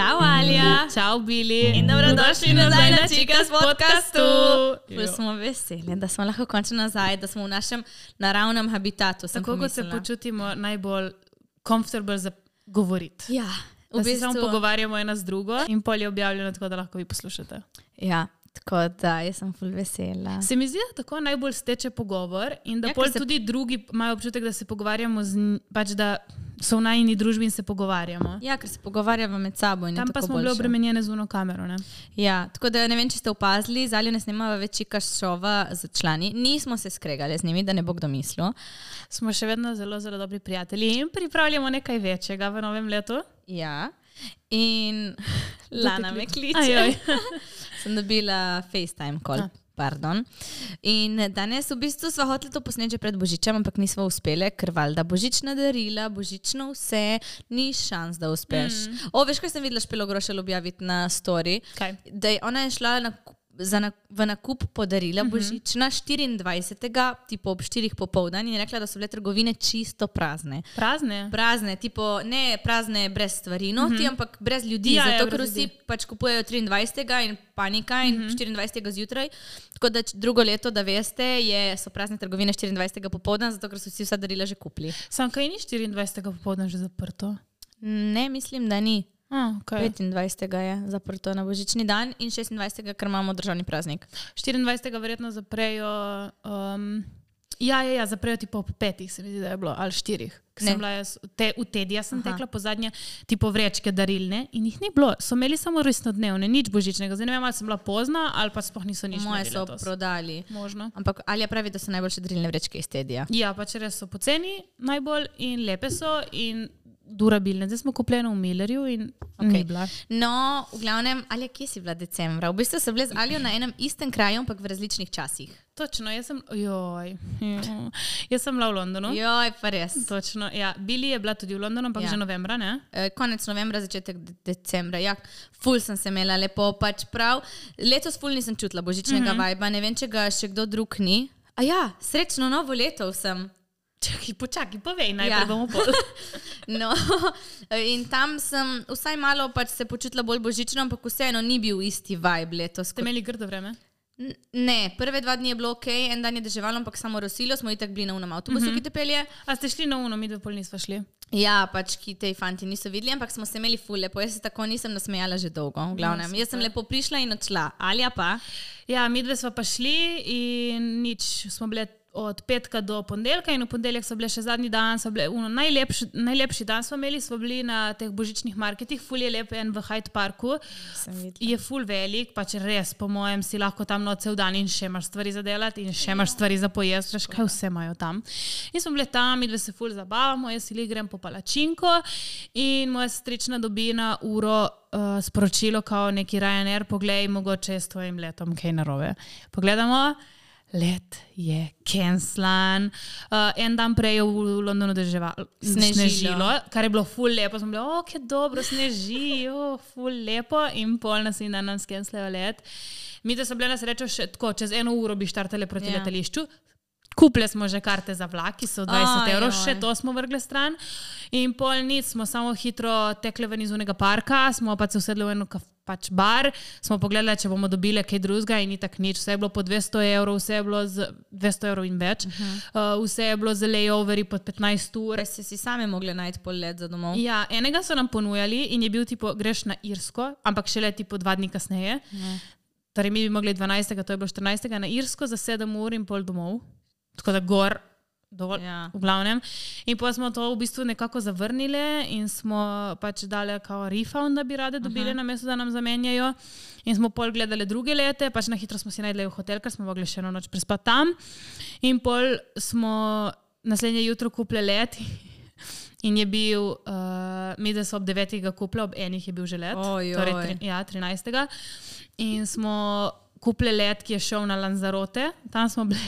Čau, 0.00 0.16
Alja. 0.18 0.88
Čau, 0.88 1.20
Bili. 1.20 1.72
In 1.74 1.86
dobrodošli 1.86 2.54
nazaj 2.54 2.90
na 2.90 3.04
Chikas 3.06 3.48
podcastu. 3.50 4.24
Ful 4.88 5.06
smo 5.06 5.32
veseli, 5.34 5.96
da 5.96 6.08
smo 6.08 6.24
lahko 6.24 6.46
končno 6.46 6.76
nazaj, 6.78 7.16
da 7.16 7.26
smo 7.26 7.44
v 7.44 7.48
našem 7.48 7.82
naravnem 8.18 8.68
habitatu. 8.68 9.28
Tako 9.28 9.58
kot 9.58 9.70
se 9.70 9.84
počutimo 9.90 10.54
najbolj 10.54 11.10
komfortabel 11.62 12.16
za 12.18 12.30
govoriti. 12.66 13.24
Ja, 13.30 13.44
v 13.90 13.92
Da 13.92 14.04
se 14.04 14.10
bistvu. 14.10 14.20
samo 14.22 14.40
pogovarjamo 14.40 14.98
ena 14.98 15.16
z 15.16 15.24
drugo 15.24 15.58
in 15.68 15.82
pol 15.82 15.94
je 15.96 16.08
objavljeno 16.08 16.52
tako, 16.52 16.68
da 16.68 16.76
lahko 16.76 16.98
vi 16.98 17.04
poslušate. 17.04 17.60
Ja, 17.98 18.26
tako 18.54 18.88
da 18.90 19.20
jaz 19.20 19.36
sem 19.36 19.52
ful 19.52 19.68
vesela. 19.68 20.40
Se 20.42 20.56
mi 20.56 20.68
zdi, 20.68 20.78
da 20.88 20.96
tako 20.96 21.20
najbolj 21.20 21.52
steče 21.54 21.90
pogovor 21.90 22.54
in 22.64 22.80
da 22.80 22.88
Ja, 22.88 22.94
pol 22.94 23.04
se- 23.06 23.18
tudi 23.18 23.38
drugi 23.40 23.86
imajo 23.92 24.12
občutek, 24.14 24.44
da 24.44 24.52
se 24.52 24.64
pogovarjamo 24.64 25.24
z, 25.24 25.36
n- 25.36 25.60
pač 25.74 25.88
da 25.90 26.16
so 26.60 26.76
v 26.76 26.84
najni 26.84 27.16
družbi 27.16 27.44
in 27.44 27.50
se 27.50 27.62
pogovarjamo. 27.62 28.38
Ja, 28.42 28.56
ker 28.60 28.68
se 28.68 28.78
pogovarjamo 28.78 29.38
med 29.38 29.56
sabo. 29.56 29.88
Tam 29.96 30.08
pa 30.12 30.22
smo 30.22 30.36
bile 30.36 30.48
boljše. 30.48 30.58
obremenjene 30.60 31.02
z 31.02 31.08
uno 31.08 31.26
kamero. 31.26 31.66
Ne? 31.66 31.76
Ja, 32.16 32.48
tako 32.52 32.70
da 32.70 32.86
ne 32.88 32.96
vem, 32.96 33.08
če 33.10 33.18
ste 33.18 33.30
opazili, 33.30 33.88
zalju 33.88 34.12
ne 34.12 34.20
snimava 34.20 34.56
več 34.60 34.76
čika 34.82 35.00
šova 35.00 35.68
z 35.72 35.88
člani. 36.00 36.32
Nismo 36.36 36.76
se 36.76 36.90
skregali 36.90 37.38
z 37.38 37.44
njimi, 37.44 37.62
da 37.62 37.72
ne 37.72 37.82
bo 37.82 37.96
kdo 37.96 38.08
mislil. 38.08 38.52
Smo 39.08 39.32
še 39.32 39.46
vedno 39.46 39.74
zelo, 39.74 40.00
zelo 40.00 40.18
dobri 40.18 40.38
prijatelji 40.38 40.98
in 41.00 41.08
pripravljamo 41.12 41.70
nekaj 41.70 41.98
večjega 41.98 42.48
v 42.48 42.62
novem 42.62 42.88
letu. 42.88 43.22
Ja. 43.46 43.88
In 44.50 45.14
Lana 45.84 46.12
me 46.12 46.26
kliče. 46.26 46.92
Sem 47.82 47.96
dobila 47.96 48.62
FaceTime 48.72 49.20
call. 49.26 49.48
Pardon. 49.80 50.20
In 50.84 51.16
danes 51.32 51.70
v 51.72 51.76
bistvu 51.80 52.10
smo 52.12 52.26
hoteli 52.28 52.52
to 52.52 52.60
posneči 52.60 52.90
že 52.90 52.98
pred 53.00 53.16
Božičem, 53.16 53.56
ampak 53.56 53.80
nismo 53.80 54.04
uspeli, 54.04 54.50
ker 54.52 54.70
valjda 54.76 55.04
božična 55.04 55.54
darila, 55.56 56.08
božično 56.12 56.72
vse, 56.74 57.18
ni 57.48 57.70
šans, 57.72 58.18
da 58.20 58.28
uspeš. 58.28 58.72
Mm. 58.90 59.08
O, 59.16 59.24
veš, 59.24 59.40
kaj 59.40 59.50
sem 59.50 59.62
videla 59.62 59.80
špelo 59.80 60.04
grošelj 60.06 60.38
objaviti 60.38 60.84
na 60.84 61.08
story? 61.08 61.60
Kaj? 61.78 61.96
Da 62.12 62.28
je 62.28 62.38
ona 62.42 62.66
je 62.66 62.70
šla 62.76 63.00
na, 63.00 63.12
za 63.60 63.76
na, 63.78 63.90
v 64.10 64.26
nakup 64.26 64.64
podarila 64.72 65.22
Mhm. 65.22 65.30
božična 65.30 65.88
24. 65.90 67.14
tipo 67.28 67.50
ob 67.50 67.60
4 67.62 67.94
popoldan 67.94 68.46
in 68.48 68.54
je 68.54 68.64
rekla, 68.64 68.78
da 68.78 68.86
so 68.86 68.98
bile 68.98 69.08
trgovine 69.08 69.54
čisto 69.54 70.06
prazne. 70.06 70.62
Prazne. 70.74 71.28
Prazne, 71.30 71.76
tipo, 71.76 72.20
ne 72.24 72.56
prazne 72.64 73.08
brez 73.08 73.32
stvari, 73.32 73.72
noti, 73.72 73.94
mm 73.94 73.98
-hmm. 73.98 74.08
ampak 74.08 74.36
brez 74.40 74.64
ljudi. 74.64 74.94
Ja, 74.94 75.04
Ja, 75.06 75.12
ja, 75.12 75.18
zato, 75.18 75.30
ker 75.30 75.40
vsi 75.42 75.60
ljudi. 75.60 75.76
pač 75.86 76.04
kupujejo 76.04 76.42
23. 76.42 77.24
in 77.24 77.36
panika 77.54 78.02
in 78.04 78.14
mm 78.16 78.28
-hmm. 78.28 78.56
24. 78.56 78.90
zjutraj. 78.90 79.28
Tako 79.80 79.92
da 79.92 80.02
drugo 80.12 80.42
leto, 80.42 80.70
da 80.70 80.82
veste, 80.82 81.24
je, 81.24 81.76
so 81.76 81.90
prazne 81.90 82.18
trgovine 82.20 82.52
24. 82.52 83.08
popoldan, 83.08 83.52
zato 83.52 83.68
ker 83.68 83.80
so 83.80 83.88
vsi 83.88 84.04
vsa 84.04 84.18
darila 84.20 84.44
že 84.44 84.54
kupili. 84.54 84.92
Sam 85.08 85.30
kaj 85.32 85.48
ni 85.48 85.56
24. 85.56 86.20
popoldne 86.36 86.68
že 86.68 86.82
zaprto? 86.82 87.32
Ne, 87.80 88.28
mislim, 88.28 88.68
da 88.68 88.80
ni. 88.80 89.04
Ah, 89.30 89.56
okay. 89.62 89.88
25. 89.88 90.58
je 90.60 90.90
zaprto 90.90 91.32
na 91.34 91.44
božični 91.44 91.84
dan 91.84 92.12
in 92.18 92.28
26. 92.28 92.92
ker 92.92 93.08
imamo 93.08 93.32
državni 93.32 93.64
praznik. 93.64 94.06
24. 94.36 95.00
verjetno 95.00 95.30
zaprejo. 95.30 95.88
Um, 96.44 97.04
ja, 97.58 97.82
ja, 97.82 97.92
ja, 97.92 98.06
zaprejo 98.06 98.36
tipo 98.36 98.58
ob 98.58 98.70
petih, 98.78 99.12
se 99.12 99.22
mi 99.22 99.28
zdi, 99.30 99.40
da 99.40 99.48
je 99.50 99.56
bilo, 99.56 99.74
ali 99.78 99.92
štirih. 99.92 100.40
Sem 100.60 100.76
bila 100.76 100.90
jaz, 100.92 101.14
te, 101.40 101.52
v 101.56 101.64
tedni 101.64 101.96
jaz 101.96 102.10
sem 102.12 102.18
Aha. 102.20 102.30
Tekla 102.30 102.46
po 102.46 102.58
zadnje, 102.60 102.90
tipo 103.26 103.48
vrečke 103.48 103.92
darilne 103.96 104.42
in 104.52 104.66
jih 104.68 104.76
ni 104.82 104.90
bilo. 104.92 105.14
So 105.16 105.32
imeli 105.32 105.56
samo 105.56 105.80
resnodnevne, 105.82 106.48
nič 106.48 106.68
božičnega. 106.68 107.16
Zdaj 107.16 107.26
ne 107.30 107.32
vem, 107.32 107.44
ali 107.48 107.56
sem 107.56 107.64
bila 107.64 107.78
pozna 107.80 108.26
ali 108.36 108.52
pa 108.52 108.60
sploh 108.60 108.84
niso 108.84 109.08
nič 109.08 109.24
Moje 109.24 109.48
so 109.48 109.62
letos. 109.64 109.80
prodali. 109.80 110.42
Možno. 110.52 110.90
Ampak 110.94 111.22
Alja 111.26 111.48
pravi, 111.48 111.72
da 111.72 111.80
so 111.80 111.88
najboljše 111.90 112.20
darilne 112.20 112.48
vrečke 112.52 112.76
iz 112.78 112.88
tedija. 112.92 113.24
Ja, 113.32 113.54
pač 113.56 113.72
res 113.80 113.96
so 113.96 114.06
poceni 114.06 114.60
najbolj 114.76 115.30
in 115.38 115.64
lepe 115.64 115.88
so 115.90 116.20
in 116.32 116.68
durabilne. 117.10 117.66
Zdaj 117.66 117.78
smo 117.78 117.92
kupljene 117.92 118.28
v 118.28 118.34
Millerju 118.34 118.86
in 118.86 119.12
okay. 119.36 119.52
Ni 119.52 119.64
bila. 119.64 119.88
No, 120.08 120.66
v 120.72 120.80
glavnem, 120.80 121.24
Alja, 121.28 121.48
kje 121.48 121.66
si 121.66 121.80
bila 121.80 121.94
decembra? 121.94 122.50
V 122.50 122.56
bistvu 122.62 122.80
so 122.80 122.92
bile 122.92 123.06
z 123.06 123.16
Aljo 123.16 123.38
na 123.38 123.52
enem 123.54 123.72
istem 123.78 124.10
kraju, 124.10 124.40
ampak 124.40 124.60
v 124.60 124.66
različnih 124.66 125.10
časih. 125.10 125.50
Točno, 125.74 126.10
jaz 126.12 126.26
sem, 126.26 126.42
joj, 126.52 127.14
joj, 127.40 127.90
jaz 128.30 128.42
sem 128.42 128.54
bila 128.54 128.68
v 128.70 128.74
Londonu. 128.74 129.12
Joj, 129.16 129.52
pa 129.60 129.70
res. 129.72 129.94
Točno, 130.08 130.50
ja. 130.52 130.74
Bili 130.78 131.08
je 131.08 131.18
bila 131.18 131.34
tudi 131.34 131.54
v 131.54 131.60
Londonu, 131.60 131.88
ampak 131.88 132.02
Ja. 132.02 132.10
že 132.10 132.16
novembra, 132.16 132.56
ne? 132.56 132.80
Eh, 132.92 133.10
Konec 133.16 133.46
novembra, 133.46 133.80
začetek 133.80 134.16
de 134.18 134.34
decembra. 134.44 134.98
Ja, 134.98 135.16
ful 135.60 135.80
sem 135.80 135.96
se 135.96 136.08
imela 136.08 136.36
lepo, 136.36 136.72
pač 136.72 137.04
prav. 137.12 137.40
Letos 137.78 138.18
ful 138.18 138.30
nisem 138.30 138.56
čutila 138.56 138.82
božičnega 138.82 139.32
mm 139.32 139.38
-hmm. 139.38 139.38
vajba, 139.38 139.70
ne 139.70 139.80
vem, 139.80 139.94
če 139.94 140.06
ga 140.06 140.30
še 140.30 140.48
kdo 140.48 140.66
drug 140.66 140.96
ni. 140.98 141.30
A 141.56 141.62
ja, 141.62 141.90
srečno 142.00 142.48
novo 142.48 142.72
leto 142.74 143.10
vsem. 143.10 143.50
Čakaj, 144.00 144.34
počakaj, 144.40 144.80
povej, 144.80 145.12
najprej 145.12 145.44
Ja. 145.44 145.48
bomo 145.48 145.68
pol. 145.68 145.84
No, 146.80 146.88
in 147.92 148.08
tam 148.08 148.38
sem 148.40 148.80
vsaj 148.88 149.16
malo 149.20 149.50
pač 149.52 149.74
se 149.74 149.84
počutila 149.84 150.22
bolj 150.22 150.40
božično, 150.40 150.80
ampak 150.80 151.04
vseeno 151.04 151.42
ni 151.44 151.58
bil 151.60 151.82
isti 151.82 152.16
vibe 152.16 152.56
letos. 152.56 152.94
Ste 152.94 153.04
imeli 153.04 153.20
grdo 153.20 153.44
vreme? 153.44 153.74
Ne, 154.52 154.92
prve 154.98 155.20
dva 155.20 155.36
dni 155.36 155.52
je 155.52 155.56
bilo 155.56 155.70
ok, 155.72 155.86
en 156.12 156.22
dan 156.22 156.36
je 156.36 156.42
deževalo, 156.44 156.76
ampak 156.76 156.96
samo 156.96 157.20
rosilo, 157.20 157.56
smo 157.56 157.72
itak 157.72 157.92
bili 157.96 158.06
na 158.06 158.14
unem 158.14 158.32
avtobusu, 158.32 158.66
mm 158.66 158.68
-hmm. 158.68 158.74
ki 158.74 158.82
te 158.84 158.90
pelje. 158.90 159.24
A 159.46 159.56
ste 159.56 159.68
šli 159.68 159.86
na 159.86 159.96
uno, 159.96 160.16
mi 160.16 160.28
dve 160.28 160.38
pol 160.38 160.52
nismo 160.52 160.78
šli. 160.78 161.02
Ja, 161.30 161.68
pač 161.72 161.96
ki 161.96 162.14
te 162.14 162.34
fanti 162.34 162.66
niso 162.66 162.90
videli, 162.90 163.12
ampak 163.12 163.30
smo 163.30 163.46
se 163.46 163.58
imeli 163.58 163.76
ful 163.76 164.00
lepo. 164.00 164.20
Jaz 164.20 164.32
se 164.34 164.40
tako 164.40 164.66
nisem 164.66 164.92
nasmejala 164.92 165.38
že 165.38 165.50
dolgo, 165.50 165.80
v 165.92 165.96
glavnem. 165.96 166.30
No, 166.30 166.36
Jaz 166.36 166.48
sem 166.48 166.60
lepo 166.60 166.82
prišla 166.82 167.18
in 167.18 167.32
odšla. 167.32 167.70
Alja 167.78 168.10
pa. 168.10 168.38
Ja, 168.88 169.08
mi 169.08 169.22
dve 169.22 169.36
smo 169.36 169.50
pa 169.50 169.64
šli 169.64 170.22
in 170.24 171.02
nič, 171.02 171.46
smo 171.50 171.66
bile 171.66 171.86
od 172.12 172.42
petka 172.42 172.80
do 172.80 173.02
ponedeljka 173.02 173.52
in 173.54 173.62
v 173.62 173.68
ponedeljek 173.70 174.04
so 174.04 174.16
bile 174.18 174.26
še 174.32 174.42
zadnji 174.42 174.66
dan, 174.72 174.98
so 174.98 175.12
bile, 175.14 175.28
uno, 175.30 175.46
najlepši, 175.54 176.08
najlepši 176.10 176.64
dan 176.66 176.82
smo 176.82 176.96
imeli, 176.98 177.20
smo 177.22 177.38
bili 177.38 177.60
na 177.66 177.92
teh 177.94 178.10
božičnih 178.10 178.56
marketih, 178.58 178.98
ful 179.02 179.22
je 179.22 179.30
lep 179.30 179.52
en 179.54 179.70
v 179.70 179.82
Hyde 179.86 180.10
Parku. 180.10 180.56
Je 181.38 181.58
ful 181.62 181.86
velik, 181.86 182.32
pač 182.34 182.56
res, 182.58 182.92
po 182.98 183.06
mojem, 183.06 183.44
si 183.46 183.60
lahko 183.62 183.86
tam 183.86 184.02
noč 184.02 184.26
cel 184.26 184.38
dan 184.38 184.58
in 184.58 184.66
še 184.66 184.88
imaš 184.90 185.06
stvari 185.06 185.34
za 185.36 185.44
delati 185.46 185.86
in 185.86 185.94
še 185.94 186.16
imaš 186.16 186.34
stvari 186.34 186.58
za 186.58 186.72
pojesti, 186.72 187.14
veš, 187.14 187.28
kaj 187.30 187.46
vse 187.46 187.70
imajo 187.70 187.94
tam. 188.00 188.18
In 188.74 188.82
smo 188.82 188.92
bili 188.96 189.06
tam, 189.06 189.38
mi 189.38 189.46
dve 189.46 189.62
se 189.62 189.76
ful 189.76 189.94
zabavamo, 189.94 190.50
jaz 190.50 190.66
si 190.66 190.74
li 190.74 190.88
grem 190.90 191.06
po 191.06 191.22
palačinko 191.22 191.94
in 192.58 192.90
moja 192.90 193.06
sestrična 193.08 193.62
dobi 193.62 193.92
na 193.94 194.16
uro 194.26 194.58
uh, 194.66 195.22
sporočilo, 195.22 195.84
kao 195.86 196.10
neki 196.10 196.42
Ryanair, 196.42 196.88
poglej, 196.90 197.30
mogoče 197.30 197.78
je 197.78 197.86
s 197.86 197.94
tvojim 197.94 198.18
letom 198.18 198.58
kaj 198.58 198.74
narobe. 198.82 199.14
Pogledamo. 199.54 200.02
Let 200.72 201.16
je 201.34 201.68
cancelan. 201.82 202.90
Uh, 203.30 203.50
en 203.56 203.74
dan 203.76 203.94
prej 203.94 204.20
je 204.20 204.22
v 204.22 204.60
Londonu 204.62 204.94
deževalo, 204.94 205.48
Snežilo. 205.58 205.94
snežilo, 205.94 206.50
kar 206.70 206.86
je 206.86 206.90
bilo 206.94 207.04
ful 207.04 207.26
lepo. 207.34 207.58
Smo 207.58 207.72
bili, 207.72 207.82
o, 207.82 208.02
kaj 208.06 208.22
dobro, 208.22 208.62
sneži, 208.62 209.48
o, 209.50 209.74
ful 209.90 210.14
lepo. 210.24 210.62
In 210.78 210.94
pol 211.02 211.26
nas 211.26 211.40
in 211.42 211.52
dan 211.52 211.66
nam 211.66 211.78
skenslajo 211.78 212.30
let. 212.30 212.62
Mi, 213.22 213.34
da 213.36 213.44
so 213.44 213.54
bile 213.58 213.68
na 213.68 213.76
srečo 213.76 214.06
še 214.08 214.30
tako, 214.30 214.52
čez 214.54 214.72
eno 214.72 214.94
uro 214.94 215.16
bi 215.18 215.26
štartale 215.26 215.66
proti 215.66 215.90
Ja. 215.90 215.98
yeah. 215.98 216.04
letališču. 216.04 216.46
Kupili 217.18 217.48
smo 217.48 217.66
že 217.68 217.80
karte 217.82 218.14
za 218.14 218.26
vlak, 218.30 218.56
ki 218.56 218.66
so 218.70 218.84
20 218.86 219.26
Aj, 219.26 219.32
evrov, 219.34 219.50
še 219.50 219.74
to 219.82 219.90
smo 219.98 220.14
vrgli 220.14 220.38
stran. 220.40 220.76
In 221.34 221.52
pol 221.52 221.82
nič, 221.82 222.14
smo 222.14 222.22
samo 222.26 222.54
hitro 222.54 223.10
tekli 223.18 223.50
ven 223.50 223.60
iz 223.60 223.74
unega 223.74 223.94
parka, 223.94 224.52
smo 224.54 224.76
pa 224.78 224.86
se 224.86 224.98
usedli 225.02 225.26
v 225.26 225.34
eno 225.34 225.46
kaf, 225.50 225.66
pač 225.84 226.10
bar, 226.14 226.50
smo 226.82 226.98
pogledali, 227.02 227.38
če 227.40 227.50
bomo 227.50 227.68
dobili 227.70 228.02
kaj 228.06 228.22
drugega 228.22 228.60
in 228.62 228.76
tako 228.80 229.02
nič. 229.02 229.20
Vse 229.20 229.34
je 229.34 229.40
bilo 229.40 229.50
po 229.54 229.64
200 229.66 230.04
evrov, 230.14 230.38
vse 230.38 230.54
je 230.54 230.62
bilo 230.66 230.82
z 230.86 231.08
200 231.32 231.70
evrov 231.72 231.88
in 231.88 231.98
več. 231.98 232.26
Uh 232.26 232.32
-huh. 232.32 232.98
uh, 232.98 233.04
vse 233.04 233.24
je 233.24 233.36
bilo 233.36 233.54
z 233.54 233.68
layoveri 233.68 234.24
pod 234.24 234.44
15 234.44 234.98
ur. 235.00 235.16
Res 235.18 235.32
ste 235.32 235.42
si 235.42 235.56
sami 235.56 235.86
mogli 235.86 236.14
najti 236.14 236.38
pol 236.44 236.54
let 236.54 236.78
za 236.78 236.88
domov. 236.88 237.18
Ja, 237.18 237.46
enega 237.50 237.82
so 237.82 237.94
nam 237.94 238.08
ponujali 238.08 238.64
in 238.74 238.82
je 238.82 238.90
bil 238.90 239.04
tipo, 239.04 239.34
greš 239.34 239.64
na 239.64 239.74
Irsko, 239.82 240.34
ampak 240.42 240.68
šele 240.68 240.92
tipo 240.92 241.18
dva 241.18 241.34
dni 241.34 241.48
kasneje. 241.48 242.00
Ja. 242.12 242.38
Torej, 242.92 243.10
mi 243.10 243.22
bi 243.22 243.28
mogli 243.28 243.54
12. 243.54 244.02
to 244.02 244.12
je 244.12 244.16
bilo 244.16 244.28
14. 244.28 244.78
na 244.78 244.86
Irsko 244.86 245.26
za 245.26 245.36
7 245.36 245.76
ur 245.76 245.94
in 245.94 246.06
pol 246.06 246.22
domov. 246.22 246.60
Tako 247.16 247.32
da 247.32 247.40
gor, 247.40 247.78
dol, 248.30 248.60
Ja. 248.62 248.90
v 248.94 248.98
glavnem. 249.02 249.40
In 249.86 249.96
pa 249.98 250.12
smo 250.12 250.30
to 250.30 250.54
v 250.54 250.58
bistvu 250.62 250.84
nekako 250.84 251.20
zavrnili 251.20 252.06
in 252.14 252.28
smo 252.28 252.94
pač 253.00 253.26
dali 253.26 253.58
kao 253.60 253.88
refund, 253.90 254.36
da 254.38 254.44
bi 254.44 254.56
rade 254.56 254.78
dobili, 254.78 255.10
uh 255.10 255.12
-huh. 255.12 255.16
namesto 255.16 255.46
da 255.46 255.56
nam 255.56 255.70
zamenjajo. 255.70 256.34
In 256.84 256.94
smo 256.96 257.10
pol 257.10 257.32
gledali 257.32 257.66
druge 257.66 257.94
lete, 257.94 258.30
pač 258.30 258.46
na 258.46 258.56
hitro 258.56 258.78
smo 258.78 258.90
si 258.90 259.02
najdli 259.02 259.24
hotel, 259.24 259.60
ker 259.60 259.72
smo 259.72 259.84
mogli 259.84 260.06
še 260.06 260.20
eno 260.20 260.30
noč 260.30 260.48
prespati 260.48 260.84
tam. 260.84 261.08
In 261.82 261.98
pol 261.98 262.38
smo 262.56 263.30
naslednje 263.62 264.04
jutro 264.04 264.30
kupili 264.30 264.62
let. 264.62 264.96
In 266.02 266.16
je 266.16 266.26
bil, 266.26 266.62
uh, 266.62 267.54
mi 267.58 267.72
da 267.72 267.84
so 267.84 267.96
ob 267.96 268.04
9. 268.08 268.40
ga 268.40 268.52
kupili, 268.52 268.82
ob 268.82 268.92
enih 268.96 269.26
je 269.26 269.32
bil 269.32 269.46
že 269.46 269.58
let, 269.58 269.76
Ojoj. 269.76 270.14
torej 270.16 270.34
tri, 270.42 270.66
ja, 270.66 270.84
13. 270.84 271.46
In 272.16 272.46
smo 272.46 273.10
kupili 273.40 273.72
let, 273.72 274.02
ki 274.04 274.18
je 274.18 274.20
šel 274.20 274.44
na 274.46 274.56
Lanzarote, 274.60 275.30
tam 275.52 275.68
smo 275.68 275.84
bili 275.88 276.00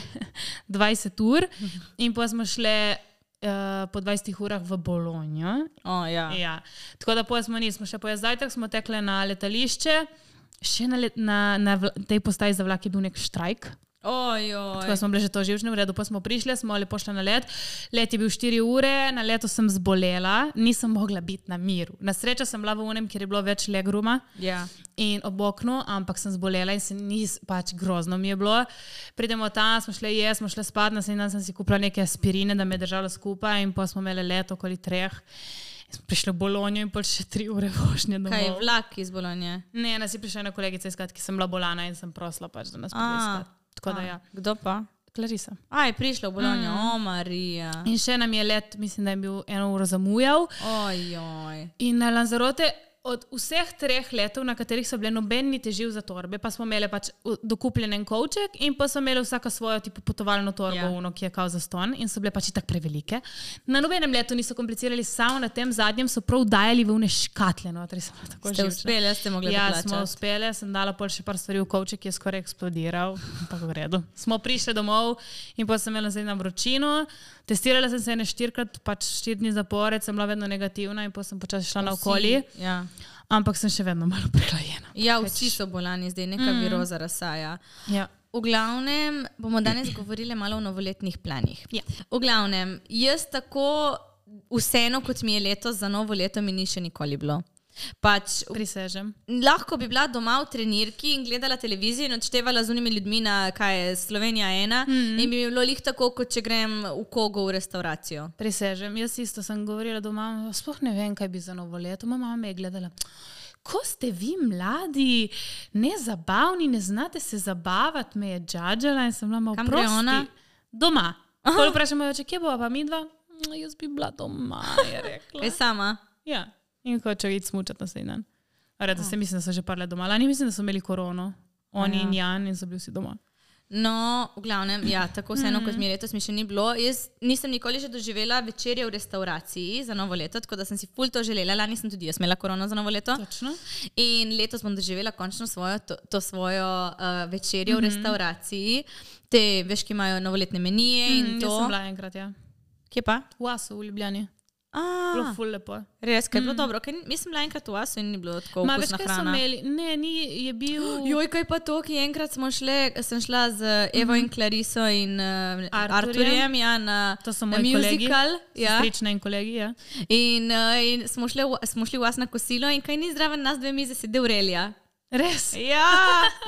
20 0.69 1.23
ur, 1.33 1.47
in 1.97 2.13
pa 2.13 2.27
smo 2.29 2.45
šli 2.45 2.75
uh, 2.93 3.89
po 3.93 4.01
20 4.01 4.33
urah 4.39 4.61
v 4.61 4.77
Bologno. 4.77 5.67
O, 5.83 6.05
ja. 6.05 6.29
Ja. 6.37 6.59
Tako 6.97 7.15
da 7.15 7.23
pol 7.23 7.41
smo 7.43 7.59
nismo 7.59 7.89
še 7.89 7.97
pojeli 7.97 8.21
zajtrk, 8.21 8.53
smo 8.53 8.69
tekli 8.69 9.01
na 9.01 9.23
letališče, 9.31 9.97
še 10.63 10.87
na, 10.87 11.01
let, 11.01 11.17
na, 11.17 11.39
na 11.57 11.77
tej 12.07 12.21
postaji 12.23 12.53
za 12.53 12.65
vlak 12.67 12.85
je 12.85 12.93
bil 12.93 13.03
nek 13.03 13.17
štrajk. 13.19 13.71
Ojoj. 14.03 14.81
Tako 14.81 14.95
smo 14.95 15.07
bili 15.09 15.21
že 15.23 15.29
to 15.31 15.43
živčni, 15.43 15.71
v 15.71 15.79
redu, 15.79 15.93
pa 15.95 16.03
smo 16.03 16.19
prišli, 16.19 16.57
smo 16.59 16.75
lepo 16.77 16.99
šli 16.99 17.13
na 17.15 17.21
let. 17.23 17.47
Let 17.95 18.13
je 18.13 18.19
bil 18.19 18.27
4 18.27 18.59
ure, 18.59 19.11
na 19.15 19.21
leto 19.23 19.47
sem 19.47 19.69
zbolela, 19.69 20.51
nisem 20.55 20.91
mogla 20.91 21.21
biti 21.21 21.47
na 21.47 21.57
miru. 21.57 21.95
Na 21.99 22.11
srečo 22.13 22.43
sem 22.45 22.59
bila 22.61 22.73
v 22.75 22.83
unem, 22.83 23.07
kjer 23.07 23.23
je 23.23 23.27
bilo 23.27 23.41
več 23.41 23.67
legruma 23.71 24.19
Ja. 24.39 24.67
in 24.97 25.21
ob 25.23 25.39
oknu, 25.41 25.83
ampak 25.87 26.19
sem 26.19 26.31
zbolela 26.35 26.73
in 26.75 26.79
se 26.83 26.93
ni 26.93 27.23
pač 27.47 27.71
grozno 27.73 28.17
mi 28.17 28.27
je 28.27 28.35
bilo. 28.35 28.65
Pridemo 29.15 29.49
tam, 29.49 29.81
smo 29.81 29.93
šli 29.93 30.17
jesti, 30.17 30.41
smo 30.43 30.49
šli 30.51 30.63
spat, 30.63 30.93
naslednji 30.93 31.19
dan 31.23 31.31
sem 31.31 31.41
si 31.41 31.53
kupila 31.53 31.77
neke 31.77 32.01
aspirine, 32.03 32.55
da 32.55 32.65
me 32.65 32.75
je 32.75 32.83
držalo 32.83 33.09
skupaj 33.09 33.63
in 33.63 33.71
pa 33.73 33.87
smo 33.87 34.01
imeli 34.03 34.23
leto 34.23 34.53
okoli 34.59 34.77
treh. 34.77 35.15
Smo 35.89 36.03
prišli 36.07 36.31
v 36.33 36.35
Bolonijo 36.35 36.81
in 36.83 36.89
pol 36.89 37.03
še 37.05 37.23
tri 37.23 37.47
ure 37.49 37.69
vožnje 37.69 38.17
domov. 38.19 38.33
Kaj 38.33 38.43
je 38.45 38.53
vlak 38.59 38.97
iz 38.97 39.11
Bolonije? 39.13 39.61
Ne, 39.73 39.95
nas 39.99 40.13
je 40.13 40.19
prišla 40.19 40.41
ena 40.41 40.51
kolegica 40.51 40.87
iskat, 40.89 41.13
ki 41.13 41.21
sem 41.21 41.37
bila 41.37 41.47
bolana 41.47 41.85
in 41.87 41.95
sem 41.95 42.11
prosila, 42.11 42.49
pač, 42.49 42.67
da 42.73 42.81
nas 42.81 42.91
pride 42.91 43.19
iskat. 43.19 43.59
Tako 43.73 43.93
da 43.93 44.01
ja, 44.01 44.19
Kdo 44.31 44.55
pa? 44.55 44.83
Clarisa. 45.15 45.51
A, 45.69 45.85
je 45.85 45.93
prišla 45.93 46.29
v 46.29 46.33
Bolonijo, 46.33 46.71
mm. 46.71 46.95
o 46.95 46.97
Marija. 46.97 47.71
In 47.85 47.97
še 48.01 48.17
nam 48.17 48.33
je 48.33 48.43
let, 48.43 48.77
mislim, 48.81 49.05
da 49.05 49.13
je 49.13 49.19
bil 49.21 49.43
eno 49.47 49.67
uro 49.73 49.85
zamujal. 49.85 50.47
Ojoj. 50.65 51.67
In 51.85 52.01
na 52.01 52.09
Lanzarote, 52.09 52.71
od 53.03 53.25
vseh 53.29 53.67
treh 53.75 54.07
letov, 54.11 54.45
na 54.45 54.55
katerih 54.55 54.87
so 54.87 54.95
bile 54.97 55.11
noben 55.11 55.49
ni 55.51 55.57
težil 55.59 55.89
za 55.91 55.99
torbe, 56.01 56.37
pa 56.39 56.47
smo 56.47 56.63
imeli 56.63 56.87
pač 56.87 57.09
dokupljen 57.43 57.91
en 57.91 58.05
kovček 58.05 58.55
in 58.57 58.71
pa 58.73 58.87
smo 58.87 59.01
imeli 59.01 59.19
vsaka 59.19 59.49
svojo 59.49 59.79
tipo, 59.81 59.99
potovalno 60.01 60.51
torbo, 60.53 60.71
Ja. 60.73 60.83
yeah. 60.83 60.97
uno, 60.97 61.11
ki 61.11 61.25
je 61.25 61.29
kao 61.29 61.49
za 61.49 61.59
ston 61.59 61.91
in 61.97 62.07
so 62.07 62.21
bile 62.21 62.31
pač 62.31 62.47
tako 62.49 62.67
prevelike. 62.67 63.19
Na 63.65 63.81
nobenem 63.81 64.07
letu 64.09 64.35
niso 64.35 64.55
komplicirali, 64.55 65.03
samo 65.03 65.39
na 65.39 65.49
tem 65.49 65.67
zadnjem 65.69 66.07
so 66.07 66.21
prav 66.21 66.45
dajali 66.45 66.83
v 66.83 66.91
une 66.91 67.09
škatle. 67.09 67.73
Notri, 67.73 67.99
sem 67.99 68.15
bila 68.15 68.29
tako 68.29 68.47
Ste 68.47 68.55
živčna. 68.55 68.67
uspeli, 68.69 69.15
ste 69.15 69.29
mogli 69.29 69.51
Ja, 69.51 69.67
poplačati. 69.67 69.89
smo 69.89 70.01
uspeli, 70.01 70.53
sem 70.53 70.73
dala 70.73 70.93
pol 70.93 71.09
še 71.09 71.23
par 71.23 71.35
stvari 71.37 71.59
v 71.59 71.67
kovček, 71.67 71.99
ki 71.99 72.07
je 72.07 72.11
skoraj 72.13 72.39
eksplodiral, 72.39 73.19
ampak 73.41 73.61
v 73.61 73.71
redu. 73.73 73.99
Smo 74.15 74.39
prišli 74.39 74.71
domov 74.73 75.19
in 75.57 75.67
pa 75.67 75.75
sem 75.77 75.91
imela 75.91 76.07
zdaj 76.09 76.23
na 76.23 76.33
vročino. 76.35 77.03
Testirala 77.45 77.89
sem 77.89 77.99
se 77.99 78.15
ne 78.15 78.25
štirikrat, 78.25 78.77
pač 78.87 79.03
štiri 79.19 79.35
dni 79.41 79.51
zapored, 79.51 80.03
sem 80.03 80.15
bila 80.15 80.25
vedno 80.29 80.47
negativna 80.47 81.03
in 81.03 81.11
pa 81.11 81.23
sem 81.23 81.39
počasi 81.39 81.67
šla 81.69 81.81
naokoli, 81.89 82.37
Ja. 82.59 82.85
ampak 83.29 83.57
sem 83.59 83.69
še 83.69 83.83
vedno 83.83 84.07
malo 84.07 84.29
prehlajena. 84.31 84.93
ja, 84.95 85.19
vsi 85.19 85.49
so 85.49 85.67
bolani, 85.67 86.09
zdaj 86.09 86.27
neka 86.27 86.47
mm. 86.53 86.61
viroza 86.63 86.97
razsaja. 86.97 87.57
Ja. 87.87 88.07
V 88.33 88.41
glavnem 88.41 89.25
bomo 89.37 89.61
danes 89.61 89.91
govorili 89.93 90.35
malo 90.35 90.57
o 90.57 90.59
novoletnih 90.59 91.17
planih. 91.17 91.67
Ja. 91.71 91.83
V 92.09 92.19
glavnem, 92.19 92.79
jaz 92.89 93.27
tako 93.29 93.97
vseeno, 94.49 95.01
kot 95.01 95.21
mi 95.21 95.33
je 95.33 95.39
letos 95.39 95.75
za 95.77 95.87
novo 95.87 96.13
leto, 96.13 96.41
mi 96.41 96.51
ni 96.51 96.65
še 96.65 96.81
nikoli 96.81 97.17
bilo. 97.17 97.41
Pač, 97.99 98.43
Prisežem. 98.53 99.13
lahko 99.27 99.77
bi 99.77 99.87
bila 99.87 100.07
doma 100.07 100.37
v 100.41 100.49
trenirki 100.51 101.13
in 101.13 101.23
gledala 101.25 101.57
televizijo 101.57 102.05
in 102.05 102.13
odštevala 102.13 102.63
z 102.63 102.69
unimi 102.69 102.89
ljudmi 102.89 103.21
na 103.21 103.51
kaj 103.51 103.79
je 103.79 103.95
Slovenija 103.95 104.47
ena 104.63 104.85
mm 104.87 104.91
-hmm. 104.91 105.23
in 105.23 105.29
bi 105.29 105.37
mi 105.37 105.49
bilo 105.49 105.61
lih 105.61 105.81
tako, 105.81 106.09
kot 106.09 106.29
če 106.29 106.41
grem 106.41 106.83
v 106.83 107.05
kogo 107.11 107.45
v 107.45 107.51
restauracijo. 107.51 108.29
Prisežem. 108.37 108.97
Jaz 108.97 109.19
isto 109.19 109.43
sem 109.43 109.65
govorila 109.65 109.99
doma, 109.99 110.49
sploh 110.53 110.81
ne 110.81 110.91
vem, 110.91 111.15
kaj 111.15 111.27
bi 111.27 111.39
za 111.39 111.53
novo 111.53 111.77
leto. 111.77 112.07
Moja 112.07 112.17
mama 112.17 112.35
me 112.35 112.47
je 112.47 112.53
gledala. 112.53 112.89
Ko 113.63 113.79
ste 113.83 114.11
vi 114.11 114.35
mladi, 114.41 115.29
nezabavni, 115.73 116.67
ne 116.67 116.81
znate 116.81 117.19
se 117.19 117.37
zabavati, 117.37 118.17
me 118.17 118.27
je 118.29 118.39
džadžala 118.39 119.05
in 119.05 119.13
sem 119.13 119.29
bila 119.29 119.39
malo 119.39 119.55
Kam 119.55 119.67
gre 119.67 119.87
ona? 119.87 120.25
Doma. 120.71 121.13
Ko 121.43 121.69
vprašamo, 121.69 122.13
če 122.13 122.23
kje 122.23 122.39
bo, 122.39 122.57
pa 122.57 122.69
mi 122.69 122.83
dva, 122.85 123.01
"Mm, 123.03 123.53
jaz 123.53 123.75
bi 123.75 123.87
bila 123.87 124.11
doma, 124.11 124.63
je 124.93 125.01
rekla. 125.01 125.41
Kaj 125.41 125.51
sama? 125.51 125.97
Ja, 126.25 126.45
in 126.83 127.01
hoče 127.01 127.35
iti 127.35 127.47
smučati 127.47 127.83
naslednji 127.83 128.07
dan. 128.07 128.23
Redo, 128.79 129.03
se 129.03 129.15
mislim, 129.17 129.37
da 129.37 129.41
so 129.41 129.51
že 129.51 129.61
parle 129.61 129.87
doma. 129.87 130.07
Lani 130.07 130.27
mislim, 130.27 130.47
da 130.47 130.51
so 130.51 130.61
imeli 130.61 130.81
korono, 130.81 131.33
oni 131.71 131.97
Ja. 131.97 132.01
in 132.03 132.13
Jan 132.13 132.47
in 132.47 132.55
so 132.55 132.65
bili 132.65 132.79
vsi 132.79 132.91
doma. 132.91 133.17
No, 133.69 134.27
v 134.35 134.41
glavnem, 134.41 134.83
ja, 134.87 135.07
tako 135.07 135.33
vseeno 135.33 135.63
kot 135.65 135.77
mi 135.77 135.87
letos, 135.89 136.13
mi 136.13 136.19
še 136.19 136.31
ni 136.31 136.43
bilo. 136.43 136.75
Jaz 136.75 137.07
nisem 137.21 137.51
nikoli 137.51 137.79
že 137.79 137.87
doživela 137.89 138.39
večerje 138.39 138.85
v 138.85 138.89
restauraciji 138.89 139.83
za 139.83 139.93
novo 139.93 140.15
leto, 140.15 140.39
tako 140.39 140.55
da 140.55 140.65
sem 140.65 140.77
si 140.77 140.87
ful 140.87 141.09
to 141.09 141.23
želela. 141.23 141.55
Lani 141.55 141.77
sem 141.77 141.89
tudi 141.89 142.05
jaz 142.05 142.19
imela 142.19 142.35
korono 142.35 142.67
za 142.67 142.75
novo 142.75 142.89
leto. 142.89 143.15
Točno. 143.17 143.55
In 143.95 144.37
letos 144.37 144.61
bom 144.63 144.75
doživela 144.75 145.11
končno 145.11 145.47
svojo, 145.47 145.79
to, 145.79 145.95
to 146.09 146.21
svojo 146.21 146.67
uh, 146.87 147.31
večerjo 147.31 147.77
mm 147.77 147.81
-hmm. 147.81 147.89
v 147.89 147.95
restauraciji. 147.95 148.83
Te, 149.29 149.63
veš, 149.63 149.83
ki 149.83 149.93
imajo 149.93 150.19
novoletne 150.19 150.59
menije 150.59 151.19
in 151.19 151.25
Mm, 151.25 151.39
to. 151.41 151.45
jaz 151.47 151.57
sem 151.57 151.67
bila 151.67 151.83
enkrat, 151.87 152.15
ja. 152.15 152.31
Kje 152.89 153.01
pa? 153.01 153.21
V 153.39 153.47
Asu, 153.47 153.77
v 153.77 153.83
Ljubljani. 153.85 154.27
Bilo 154.73 155.23
A, 155.29 155.33
ful 155.35 155.51
lepo. 155.53 155.75
res, 156.01 156.27
kaj 156.27 156.39
je 156.39 156.41
bilo 156.41 156.53
dobro. 156.57 156.79
Ker 156.79 156.95
mi 157.05 157.17
sem 157.17 157.29
bila 157.29 157.43
enkrat 157.45 157.67
v 157.67 157.75
Asu 157.77 157.99
in 157.99 158.07
ni 158.11 158.17
bilo 158.17 158.39
tako 158.41 158.63
Ma, 158.65 158.77
veš, 158.77 158.89
kaj 158.89 159.05
hrana. 159.05 159.29
imeli? 159.29 159.61
Ne, 159.61 159.97
ni, 159.97 160.13
je 160.45 160.53
bil. 160.53 160.83
Joj, 161.05 161.27
kaj 161.29 161.45
pa 161.45 161.59
to, 161.59 161.77
ki 161.81 161.99
enkrat 162.01 162.33
smo 162.33 162.49
šle, 162.49 162.77
sem 163.01 163.21
šla 163.21 163.51
z 163.51 163.61
Evo 163.93 164.15
in 164.15 164.25
Clariso 164.27 164.87
in 164.89 165.19
uh, 165.19 165.61
Arturjem. 165.69 165.93
Arturjem 165.99 166.55
ja, 166.55 166.77
na, 166.77 167.17
To 167.23 167.33
so 167.33 167.45
moji 167.45 167.73
kolegi. 167.73 167.97
musical. 168.01 168.27
Ja. 168.55 168.79
Strična 168.79 169.09
in 169.09 169.19
kolegi, 169.19 169.53
ja. 169.53 169.73
In, 170.09 170.49
uh, 170.49 170.81
in 170.81 171.07
smo, 171.07 171.27
šle 171.27 171.43
smo 171.63 171.85
šli 171.85 171.97
v 171.97 172.01
vas 172.01 172.17
na 172.17 172.25
kosilo 172.25 172.69
in 172.69 172.81
kaj 172.81 172.97
ni 172.97 173.13
zraven 173.13 173.41
nas 173.41 173.59
dve 173.59 173.71
mize 173.71 173.93
sedel 173.95 174.25
Relja. 174.25 174.71
Res. 175.13 175.51
Ja, 175.53 175.85